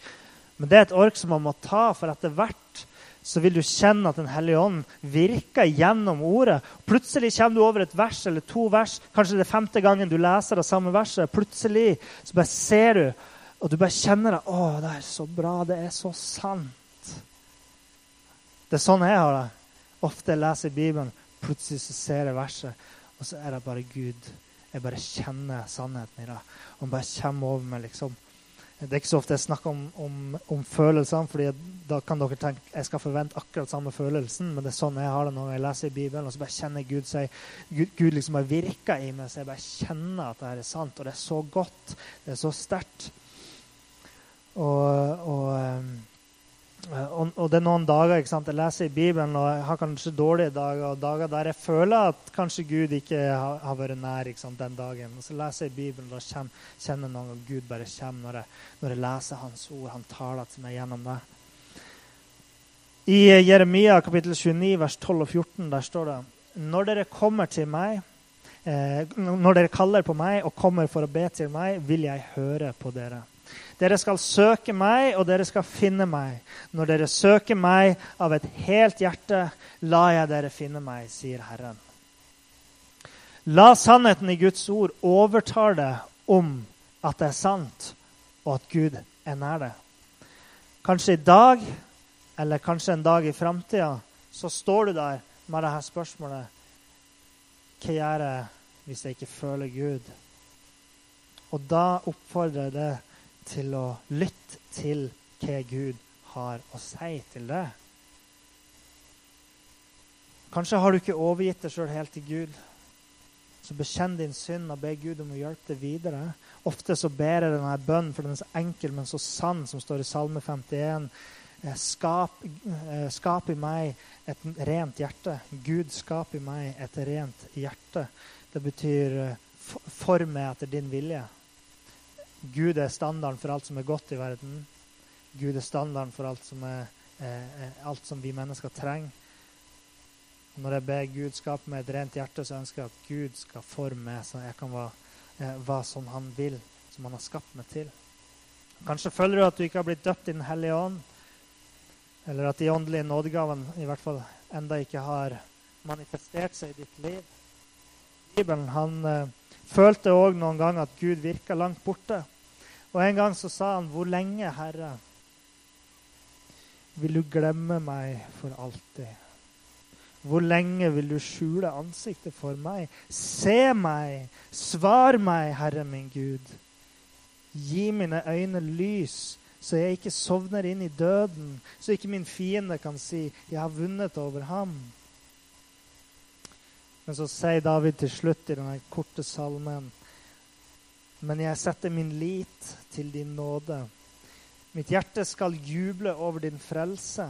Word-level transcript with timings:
Men 0.59 0.71
det 0.71 0.79
er 0.79 0.87
et 0.89 0.97
ork 1.05 1.17
som 1.17 1.31
man 1.31 1.45
må 1.47 1.53
ta, 1.63 1.93
for 1.95 2.11
etter 2.11 2.35
hvert 2.35 2.83
så 3.25 3.41
vil 3.41 3.57
du 3.57 3.63
kjenne 3.65 4.11
at 4.11 4.19
Den 4.21 4.29
hellige 4.29 4.61
ånd 4.61 4.83
virker 5.01 5.65
gjennom 5.65 6.21
ordet. 6.29 6.59
Plutselig 6.85 7.33
kommer 7.39 7.57
du 7.57 7.63
over 7.65 7.85
et 7.87 7.97
vers 7.97 8.21
eller 8.29 8.45
to 8.45 8.67
vers, 8.69 8.99
kanskje 9.17 9.39
det 9.39 9.47
er 9.47 9.53
femte 9.55 9.81
gangen 9.85 10.11
du 10.11 10.19
leser 10.21 10.61
det 10.61 10.67
samme 10.69 10.93
verset. 10.93 11.33
Plutselig 11.33 11.97
så 12.21 12.37
bare 12.37 12.51
ser 12.53 13.01
du, 13.01 13.07
og 13.65 13.73
du 13.73 13.79
bare 13.81 13.97
kjenner 13.97 14.37
det. 14.37 14.43
'Å, 14.45 14.81
det 14.85 14.93
er 14.99 15.07
så 15.09 15.27
bra. 15.27 15.55
Det 15.65 15.79
er 15.87 15.91
så 15.91 16.13
sant.' 16.13 17.15
Det 18.69 18.77
er 18.77 18.83
sånn 18.83 19.05
jeg 19.07 19.17
har 19.17 19.33
det. 19.39 19.49
Ofte 20.05 20.33
jeg 20.35 20.41
leser 20.43 20.73
Bibelen, 20.75 21.13
plutselig 21.41 21.81
så 21.81 21.93
ser 21.97 22.29
jeg 22.29 22.37
verset, 22.37 22.87
og 23.21 23.27
så 23.29 23.41
er 23.41 23.55
det 23.55 23.65
bare 23.65 23.85
Gud. 23.89 24.29
Jeg 24.73 24.83
bare 24.83 25.01
kjenner 25.01 25.69
sannheten 25.71 26.25
i 26.25 26.29
det. 26.29 26.39
Han 26.81 26.91
bare 26.91 27.07
kommer 27.23 27.55
over 27.55 27.69
meg, 27.71 27.85
liksom. 27.87 28.17
Det 28.79 28.91
er 28.91 28.99
ikke 28.99 29.09
så 29.09 29.21
ofte 29.21 29.37
jeg 29.37 29.45
snakker 29.45 29.71
om, 29.71 29.83
om, 30.03 30.15
om 30.53 30.63
følelsene, 30.67 31.31
fordi 31.31 31.47
da 31.89 32.01
kan 32.05 32.21
dere 32.21 32.37
tenke 32.41 32.73
jeg 32.73 32.89
skal 32.89 33.01
forvente 33.01 33.39
akkurat 33.39 33.71
samme 33.71 33.93
følelsen, 33.95 34.51
men 34.53 34.65
det 34.67 34.73
er 34.73 34.77
sånn 34.77 34.99
jeg 35.01 35.13
har 35.15 35.29
det 35.29 35.35
når 35.37 35.53
jeg 35.55 35.63
leser 35.65 35.93
i 35.93 35.95
Bibelen. 35.95 36.27
Og 36.27 36.35
så 36.35 36.43
bare 36.43 36.57
kjenner 36.57 36.89
Gud 36.89 37.09
seg 37.09 37.37
Gud, 37.71 37.93
Gud 38.01 38.17
liksom 38.19 38.41
har 38.41 38.49
virka 38.51 38.99
i 38.99 39.13
meg, 39.15 39.31
så 39.31 39.41
jeg 39.41 39.51
bare 39.53 39.69
kjenner 39.69 40.25
at 40.27 40.43
det 40.43 40.51
her 40.51 40.65
er 40.65 40.69
sant. 40.69 40.99
Og 40.99 41.07
det 41.07 41.15
er 41.15 41.23
så 41.23 41.39
godt. 41.59 41.95
Det 42.25 42.35
er 42.35 42.41
så 42.41 42.53
sterkt. 42.57 43.13
Og, 44.55 45.23
og 45.27 45.47
um, 45.55 45.95
Eh, 45.95 46.14
og, 46.93 47.31
og, 47.37 47.47
det 47.49 47.59
er 47.59 47.65
noen 47.65 47.85
dager 47.89 48.21
ikke 48.21 48.31
sant? 48.31 48.49
jeg 48.51 48.59
leser 48.59 48.89
i 48.89 48.93
Bibelen, 48.93 49.37
og 49.41 49.47
jeg 49.49 49.63
har 49.69 49.79
kanskje 49.81 50.13
dårlige 50.17 50.53
dager, 50.53 50.85
og 50.91 51.01
dager 51.01 51.31
der 51.33 51.49
jeg 51.51 51.57
føler 51.57 52.11
at 52.11 52.33
kanskje 52.35 52.67
Gud 52.69 52.93
ikke 52.99 53.21
har, 53.31 53.61
har 53.65 53.79
vært 53.79 54.01
nær 54.01 54.29
ikke 54.29 54.43
sant, 54.43 54.59
den 54.61 54.77
dagen. 54.77 55.15
Og 55.17 55.25
så 55.25 55.37
leser 55.39 55.67
jeg 55.67 55.73
i 55.73 55.79
Bibelen, 55.79 56.11
og 56.13 56.21
da 56.21 56.45
kjenner 56.85 57.09
noen 57.09 57.17
ganger 57.17 57.43
Gud 57.49 57.69
bare 57.71 57.89
kommer 57.89 58.27
når 58.27 58.41
jeg, 58.41 58.51
når 58.83 58.95
jeg, 58.95 59.03
leser 59.07 59.43
Hans 59.45 59.67
ord. 59.73 59.91
Han 59.95 60.07
taler 60.13 60.51
til 60.53 60.67
meg 60.67 60.77
gjennom 60.77 61.09
det. 61.09 61.19
I 63.15 63.21
Jeremia 63.45 64.01
kapittel 64.05 64.37
29, 64.37 64.75
vers 64.81 64.97
12 64.97 65.21
og 65.21 65.29
14, 65.29 65.71
der 65.73 65.85
står 65.85 66.11
det 66.11 66.19
Når 66.73 66.89
dere 66.89 67.05
kommer 67.11 67.49
til 67.53 67.69
meg, 67.69 68.01
eh, 68.65 69.05
når 69.17 69.61
dere 69.61 69.73
kaller 69.73 70.05
på 70.05 70.17
meg 70.17 70.45
og 70.45 70.57
kommer 70.57 70.89
for 70.89 71.05
å 71.05 71.11
be 71.11 71.29
til 71.33 71.53
meg, 71.53 71.81
vil 71.85 72.07
jeg 72.09 72.29
høre 72.37 72.73
på 72.77 72.93
dere. 72.95 73.25
Dere 73.79 73.99
skal 73.99 74.19
søke 74.21 74.73
meg, 74.77 75.15
og 75.19 75.27
dere 75.29 75.47
skal 75.47 75.67
finne 75.67 76.07
meg. 76.09 76.39
Når 76.73 76.91
dere 76.91 77.09
søker 77.11 77.59
meg 77.59 77.99
av 78.23 78.37
et 78.37 78.47
helt 78.67 79.03
hjerte, 79.03 79.49
la 79.91 80.05
jeg 80.15 80.31
dere 80.31 80.53
finne 80.55 80.83
meg, 80.85 81.09
sier 81.13 81.43
Herren. 81.49 81.81
La 83.53 83.75
sannheten 83.77 84.31
i 84.33 84.39
Guds 84.41 84.63
ord 84.73 84.95
overtale 85.05 85.77
deg 85.77 86.31
om 86.33 86.55
at 87.05 87.19
det 87.21 87.29
er 87.29 87.37
sant, 87.37 87.91
og 88.47 88.55
at 88.57 88.71
Gud 88.73 88.97
er 88.97 89.37
nær 89.37 89.61
deg. 89.61 89.83
Kanskje 90.85 91.17
i 91.19 91.21
dag, 91.21 91.61
eller 92.41 92.63
kanskje 92.65 92.95
en 92.97 93.05
dag 93.05 93.27
i 93.27 93.37
framtida, 93.37 93.99
så 94.33 94.49
står 94.49 94.87
du 94.87 94.93
der 94.97 95.21
med 95.47 95.63
dette 95.63 95.87
spørsmålet 95.87 96.61
Hva 97.85 97.95
gjør 97.95 98.25
jeg 98.25 98.45
hvis 98.85 99.05
jeg 99.05 99.17
ikke 99.17 99.29
føler 99.29 99.73
Gud? 99.73 100.09
Og 101.53 101.69
da 101.71 102.01
oppfordrer 102.09 102.71
jeg 102.71 102.75
deg 102.75 103.14
til 103.49 103.75
å 103.77 103.87
lytte 104.15 104.61
til 104.75 105.09
hva 105.43 105.61
Gud 105.69 106.01
har 106.35 106.63
å 106.73 106.81
si 106.83 107.19
til 107.33 107.49
det. 107.51 107.67
Kanskje 110.55 110.79
har 110.79 110.93
du 110.93 111.01
ikke 111.01 111.19
overgitt 111.19 111.65
deg 111.65 111.75
sjøl 111.75 111.91
helt 111.91 112.13
til 112.15 112.25
Gud. 112.29 112.59
Så 113.65 113.75
bekjenn 113.75 114.19
din 114.19 114.35
synd 114.37 114.71
og 114.71 114.83
be 114.83 114.93
Gud 115.01 115.23
om 115.25 115.33
å 115.33 115.39
hjelpe 115.39 115.73
deg 115.73 115.81
videre. 115.81 116.21
Ofte 116.69 116.97
så 117.01 117.09
ber 117.09 117.47
jeg 117.47 117.55
denne 117.57 117.79
bønnen, 117.87 118.13
for 118.15 118.27
den 118.27 118.37
er 118.37 118.43
så 118.43 118.51
enkel, 118.61 118.93
men 118.93 119.09
så 119.09 119.19
sann, 119.19 119.65
som 119.67 119.81
står 119.83 120.05
i 120.05 120.07
Salme 120.07 120.43
51. 120.45 121.09
Eh, 121.65 121.75
skap, 121.81 122.43
eh, 122.45 123.09
skap 123.09 123.49
i 123.51 123.57
meg 123.57 123.95
et 124.29 124.45
rent 124.69 125.01
hjerte. 125.01 125.39
Gud, 125.65 125.91
skap 125.93 126.35
i 126.37 126.43
meg 126.45 126.77
et 126.79 126.99
rent 127.09 127.47
hjerte. 127.57 128.05
Det 128.53 128.63
betyr 128.63 129.17
eh, 129.23 129.41
form 129.97 130.37
meg 130.37 130.51
etter 130.51 130.71
din 130.77 130.93
vilje. 130.93 131.23
Gud 132.53 132.77
er 132.77 132.93
standarden 132.93 133.41
for 133.41 133.55
alt 133.55 133.67
som 133.67 133.79
er 133.81 133.87
godt 133.89 134.13
i 134.13 134.19
verden. 134.21 134.67
Gud 135.41 135.57
er 135.57 135.65
standarden 135.65 136.13
for 136.13 136.29
alt 136.29 136.45
som, 136.45 136.63
er, 136.69 136.91
eh, 137.19 137.87
alt 137.89 138.05
som 138.07 138.21
vi 138.23 138.33
mennesker 138.37 138.69
trenger. 138.75 139.11
Når 140.57 140.77
jeg 140.77 140.87
ber 140.87 141.07
Gud 141.15 141.35
skape 141.35 141.71
meg 141.71 141.83
et 141.83 141.95
rent 141.97 142.15
hjerte, 142.15 142.45
så 142.45 142.61
ønsker 142.61 142.83
jeg 142.83 142.91
at 142.91 143.07
Gud 143.09 143.39
skal 143.41 143.65
forme 143.67 144.05
meg 144.07 144.27
så 144.27 144.43
jeg 144.45 144.57
kan 144.59 144.71
være, 144.71 144.91
eh, 145.41 145.57
være 145.67 145.85
som 145.85 146.07
han 146.07 146.33
vil, 146.37 146.61
som 146.91 147.05
han 147.05 147.17
har 147.17 147.25
skapt 147.25 147.57
meg 147.57 147.67
til. 147.73 147.91
Kanskje 148.87 149.11
føler 149.11 149.41
du 149.41 149.47
at 149.47 149.57
du 149.57 149.65
ikke 149.65 149.81
har 149.81 149.89
blitt 149.89 150.05
døpt 150.05 150.29
i 150.29 150.33
Den 150.33 150.45
hellige 150.45 150.75
ånd, 150.75 151.01
eller 152.27 152.49
at 152.49 152.59
de 152.59 152.71
åndelige 152.71 153.03
nådegavene 153.03 153.75
i 153.83 153.85
hvert 153.85 154.01
fall 154.01 154.23
enda 154.53 154.79
ikke 154.81 155.01
har 155.01 155.41
manifestert 155.83 156.55
seg 156.55 156.71
i 156.71 156.85
ditt 156.85 156.99
liv. 157.03 157.23
Bibelen 158.37 158.69
han 158.69 159.05
eh, 159.05 159.29
følte 159.67 160.15
òg 160.15 160.37
noen 160.37 160.59
ganger 160.59 160.87
at 160.87 160.97
Gud 161.01 161.19
virka 161.25 161.55
langt 161.55 161.83
borte. 161.85 162.23
Og 162.95 163.03
en 163.03 163.17
gang 163.19 163.35
så 163.37 163.49
sa 163.51 163.75
han, 163.75 163.91
'Hvor 163.91 164.05
lenge, 164.07 164.51
Herre, 164.51 164.99
vil 166.95 167.15
du 167.15 167.23
glemme 167.23 167.81
meg 167.81 168.27
for 168.41 168.55
alltid?' 168.59 169.21
Hvor 170.25 170.41
lenge 170.41 170.89
vil 170.95 171.11
du 171.11 171.19
skjule 171.21 171.69
ansiktet 171.69 172.33
for 172.33 172.57
meg? 172.57 172.89
Se 173.13 173.75
meg, 173.77 174.31
svar 174.51 175.19
meg, 175.21 175.51
Herre 175.55 175.85
min 175.85 176.09
Gud. 176.09 176.55
Gi 177.53 177.91
mine 177.91 178.23
øyne 178.25 178.61
lys, 178.61 179.39
så 179.61 179.77
jeg 179.77 179.99
ikke 179.99 180.11
sovner 180.11 180.65
inn 180.65 180.81
i 180.83 180.89
døden, 180.89 181.61
så 181.81 181.93
ikke 181.93 182.09
min 182.09 182.25
fiende 182.25 182.79
kan 182.79 182.99
si 182.99 183.33
'Jeg 183.51 183.61
har 183.61 183.69
vunnet 183.69 184.19
over 184.19 184.41
ham'. 184.41 184.81
Men 187.07 187.17
så 187.17 187.27
sier 187.27 187.61
David 187.61 187.93
til 187.93 188.11
slutt 188.11 188.51
i 188.51 188.55
denne 188.55 188.81
korte 188.91 189.23
salmen 189.23 189.93
men 191.25 191.41
jeg 191.41 191.61
setter 191.61 191.93
min 191.93 192.13
lit 192.21 192.69
til 192.93 193.11
din 193.13 193.35
nåde. 193.37 193.81
Mitt 194.75 194.91
hjerte 194.91 195.25
skal 195.27 195.57
juble 195.65 196.13
over 196.15 196.43
din 196.45 196.59
frelse. 196.59 197.27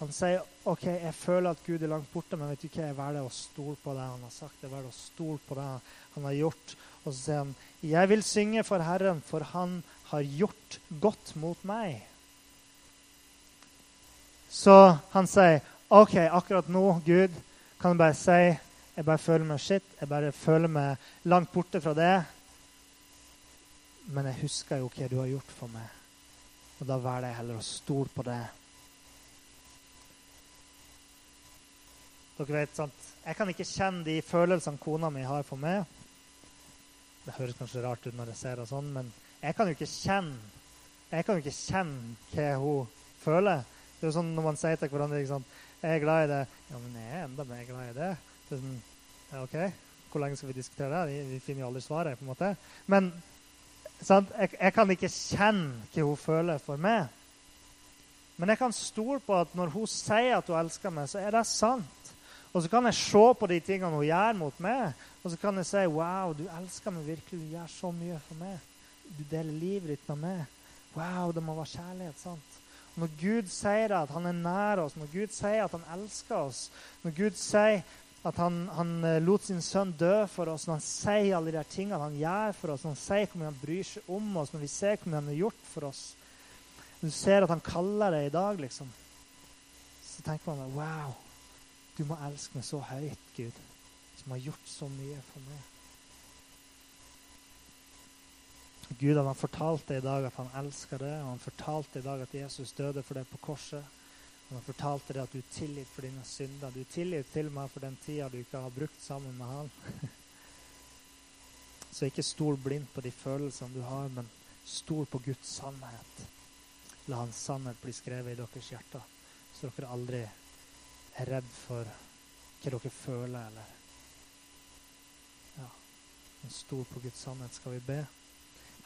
Han 0.00 0.10
sier 0.12 0.42
ok, 0.68 0.84
jeg 0.90 1.14
føler 1.16 1.54
at 1.54 1.62
Gud 1.66 1.82
er 1.82 1.90
langt 1.92 2.10
borte, 2.12 2.36
men 2.36 2.50
vet 2.50 2.64
du 2.64 2.68
hva, 2.68 2.88
jeg 2.88 2.96
velger 2.98 3.26
å 3.26 3.32
stole 3.32 3.76
på 3.80 3.94
det 3.96 4.08
han 4.08 4.26
har 4.26 4.34
sagt. 4.34 4.62
Jeg 4.62 4.72
velger 4.72 4.90
å 4.90 4.96
stole 4.96 5.40
på 5.46 5.56
det 5.58 5.68
han 6.16 6.28
har 6.28 6.36
gjort. 6.38 6.74
Og 7.04 7.08
så 7.12 7.18
sier 7.18 7.40
han, 7.42 7.54
jeg 7.84 8.10
vil 8.10 8.26
synge 8.26 8.66
for 8.66 8.84
Herren, 8.84 9.22
for 9.24 9.46
han 9.54 9.78
har 10.10 10.26
gjort 10.42 10.78
godt 11.00 11.34
mot 11.40 11.64
meg. 11.68 12.02
Så 14.52 14.76
han 15.14 15.30
sier, 15.30 15.64
OK, 15.94 16.18
akkurat 16.26 16.68
nå, 16.70 16.84
Gud, 17.06 17.34
kan 17.80 17.94
du 17.94 18.00
bare 18.04 18.16
si 18.18 18.38
jeg 18.94 19.02
bare 19.08 19.18
føler 19.18 19.46
meg 19.48 19.58
skitt. 19.58 19.86
Jeg 19.98 20.08
bare 20.08 20.30
føler 20.32 20.70
meg 20.70 21.26
langt 21.26 21.50
borte 21.50 21.80
fra 21.82 21.94
det. 21.98 22.12
Men 24.12 24.28
jeg 24.30 24.42
husker 24.42 24.82
jo 24.82 24.90
hva 24.92 25.08
du 25.08 25.16
har 25.20 25.30
gjort 25.30 25.54
for 25.56 25.72
meg. 25.72 26.00
Og 26.80 26.88
da 26.88 26.98
velger 27.00 27.30
jeg 27.30 27.38
heller 27.38 27.60
å 27.60 27.64
stole 27.64 28.12
på 28.14 28.24
det. 28.26 28.40
Dere 32.34 32.56
vet, 32.58 32.74
sant? 32.74 33.06
Jeg 33.24 33.38
kan 33.38 33.52
ikke 33.52 33.68
kjenne 33.68 34.02
de 34.04 34.18
følelsene 34.26 34.82
kona 34.82 35.10
mi 35.14 35.22
har 35.24 35.46
for 35.46 35.60
meg. 35.60 35.84
Det 37.24 37.36
høres 37.38 37.56
kanskje 37.56 37.84
rart 37.84 38.04
ut 38.04 38.16
når 38.18 38.32
jeg 38.34 38.40
ser 38.42 38.60
det 38.60 38.68
sånn, 38.68 38.90
men 38.92 39.08
jeg 39.40 39.56
kan 39.56 39.70
jo 39.70 39.76
ikke 39.78 39.88
kjenne 39.88 40.52
jeg 41.14 41.24
kan 41.24 41.36
jo 41.36 41.44
ikke 41.44 41.54
kjenne 41.54 42.14
hva 42.32 42.46
hun 42.58 42.88
føler. 43.22 43.60
Det 43.94 44.06
er 44.06 44.10
jo 44.10 44.16
sånn 44.16 44.32
når 44.34 44.46
man 44.48 44.56
sier 44.58 44.80
til 44.80 44.90
hverandre 44.90 45.20
sant? 45.28 45.46
'Jeg 45.84 45.98
er 45.98 46.00
glad 46.02 46.24
i 46.24 46.30
det.' 46.32 46.48
'Ja, 46.70 46.78
men 46.78 46.96
jeg 46.96 47.10
er 47.12 47.24
enda 47.24 47.44
mer 47.44 47.64
glad 47.68 47.90
i 47.90 47.98
det.' 47.98 48.16
det 48.48 48.56
er 48.56 48.60
sånn, 48.62 48.82
ja, 49.30 49.42
OK, 49.42 49.54
hvor 50.10 50.20
lenge 50.20 50.36
skal 50.36 50.48
vi 50.48 50.56
diskutere 50.58 51.06
det? 51.06 51.26
Vi, 51.28 51.38
finner 51.44 51.60
jo 51.60 51.66
aldri 51.68 51.82
svaret. 51.82 52.18
på 52.18 52.24
en 52.24 52.32
måte. 52.32 52.56
Men? 52.86 53.12
Jeg, 54.00 54.48
jeg 54.60 54.72
kan 54.74 54.90
ikke 54.90 55.10
kjenne 55.10 55.86
hva 55.94 56.06
hun 56.06 56.20
føler 56.20 56.58
for 56.62 56.80
meg. 56.80 57.06
Men 58.36 58.50
jeg 58.50 58.58
kan 58.58 58.74
stole 58.74 59.20
på 59.22 59.36
at 59.38 59.54
når 59.54 59.70
hun 59.74 59.86
sier 59.86 60.38
at 60.38 60.48
hun 60.50 60.58
elsker 60.58 60.90
meg, 60.90 61.08
så 61.08 61.22
er 61.22 61.36
det 61.36 61.44
sant. 61.46 62.10
Og 62.54 62.62
så 62.62 62.70
kan 62.70 62.86
jeg 62.86 62.98
se 62.98 63.24
på 63.38 63.46
de 63.50 63.60
tingene 63.66 63.94
hun 63.94 64.06
gjør 64.06 64.36
mot 64.38 64.58
meg, 64.62 64.92
og 65.22 65.30
så 65.30 65.38
kan 65.40 65.56
jeg 65.58 65.66
si 65.66 65.86
Wow, 65.90 66.34
du 66.38 66.44
elsker 66.46 66.94
meg 66.94 67.06
virkelig. 67.06 67.40
Du 67.40 67.54
gjør 67.56 67.70
så 67.70 67.90
mye 67.94 68.18
for 68.26 68.38
meg. 68.42 68.58
Du 69.18 69.24
deler 69.30 69.52
livet 69.52 69.94
ditt 69.94 70.12
med 70.12 70.22
meg. 70.22 70.44
Wow, 70.94 71.32
det 71.34 71.42
må 71.42 71.54
være 71.54 71.72
kjærlighet. 71.74 72.20
sant? 72.20 72.60
Når 72.94 73.10
Gud 73.18 73.50
sier 73.50 73.96
at 73.98 74.10
han 74.14 74.26
er 74.30 74.36
nær 74.38 74.84
oss, 74.84 74.94
når 74.96 75.10
Gud 75.10 75.32
sier 75.34 75.64
at 75.64 75.72
han 75.74 75.86
elsker 75.96 76.36
oss, 76.36 76.68
når 77.02 77.16
Gud 77.16 77.38
sier 77.38 77.82
at 78.24 78.38
han, 78.40 78.68
han 78.72 78.92
eh, 79.04 79.20
lot 79.22 79.44
sin 79.44 79.60
sønn 79.62 79.92
dø 80.00 80.24
for 80.32 80.48
oss, 80.54 80.64
når 80.66 80.78
han 80.78 80.84
sier 80.86 81.36
alle 81.36 81.52
de 81.52 81.64
tingene 81.68 82.00
han 82.00 82.16
gjør 82.16 82.54
for 82.56 82.72
oss, 82.72 82.84
når 82.86 82.94
han 82.94 83.02
sier 83.02 83.28
hvor 83.28 83.40
mye 83.40 83.50
han 83.50 83.60
bryr 83.60 83.88
seg 83.88 84.08
om 84.16 84.30
oss, 84.40 84.52
når 84.54 84.62
vi 84.64 84.70
ser 84.72 84.96
hvor 84.96 85.10
mye 85.10 85.20
han 85.20 85.28
har 85.32 85.42
gjort 85.42 85.66
for 85.68 85.88
oss 85.90 86.04
Når 87.00 87.10
du 87.10 87.16
ser 87.18 87.44
at 87.44 87.52
han 87.52 87.60
kaller 87.60 88.14
deg 88.16 88.30
i 88.30 88.32
dag, 88.32 88.60
liksom, 88.64 88.88
så 90.08 90.24
tenker 90.24 90.56
man 90.56 90.72
wow, 90.78 91.12
du 91.98 92.04
må 92.08 92.16
elske 92.24 92.56
meg 92.56 92.64
så 92.64 92.80
høyt, 92.80 93.28
Gud, 93.36 93.58
som 94.22 94.32
har 94.32 94.44
gjort 94.46 94.70
så 94.72 94.88
mye 94.88 95.20
for 95.28 95.44
meg. 95.50 95.70
Gud 99.00 99.18
han 99.18 99.28
har 99.28 99.36
fortalt 99.36 99.84
deg 99.90 100.00
i 100.00 100.06
dag 100.06 100.30
at 100.30 100.38
han 100.38 100.48
elsker 100.62 101.02
det, 101.02 101.12
og 101.20 101.34
han 101.34 101.44
fortalte 101.44 102.00
i 102.00 102.06
dag 102.06 102.24
at 102.24 102.34
Jesus 102.34 102.72
døde 102.78 103.04
for 103.04 103.18
det 103.18 103.26
på 103.28 103.42
korset. 103.50 103.84
Han 104.48 104.58
har 104.58 104.66
fortalt 104.66 105.08
deg 105.08 105.22
at 105.22 105.32
du 105.32 105.38
er 105.40 105.52
tilgitt 105.54 105.90
for 105.94 106.06
dine 106.06 106.24
synder. 106.28 106.70
Du 106.74 106.82
er 106.82 106.92
tilgitt 106.92 107.32
til 107.32 107.50
meg 107.54 107.70
for 107.72 107.84
den 107.84 107.96
tida 108.04 108.28
du 108.28 108.38
ikke 108.40 108.60
har 108.60 108.74
brukt 108.74 109.00
sammen 109.02 109.34
med 109.38 109.46
han. 109.48 109.70
Så 111.94 112.08
ikke 112.10 112.26
stol 112.26 112.58
blindt 112.58 112.90
på 112.94 113.04
de 113.04 113.12
følelsene 113.14 113.74
du 113.74 113.82
har, 113.86 114.08
men 114.10 114.28
stol 114.66 115.06
på 115.06 115.20
Guds 115.24 115.56
sannhet. 115.60 116.24
La 117.06 117.20
Hans 117.20 117.38
sannhet 117.46 117.80
bli 117.82 117.92
skrevet 117.92 118.32
i 118.32 118.38
deres 118.40 118.70
hjerter, 118.72 119.02
så 119.52 119.68
dere 119.76 119.90
aldri 119.92 120.22
er 120.24 121.28
redd 121.28 121.50
for 121.52 121.84
hva 121.84 122.72
dere 122.72 122.90
føler, 122.90 123.46
eller 123.46 123.72
Ja. 125.58 125.68
Men 126.42 126.50
stol 126.50 126.84
på 126.90 127.00
Guds 127.04 127.20
sannhet. 127.20 127.54
Skal 127.54 127.76
vi 127.76 127.80
be? 127.86 128.00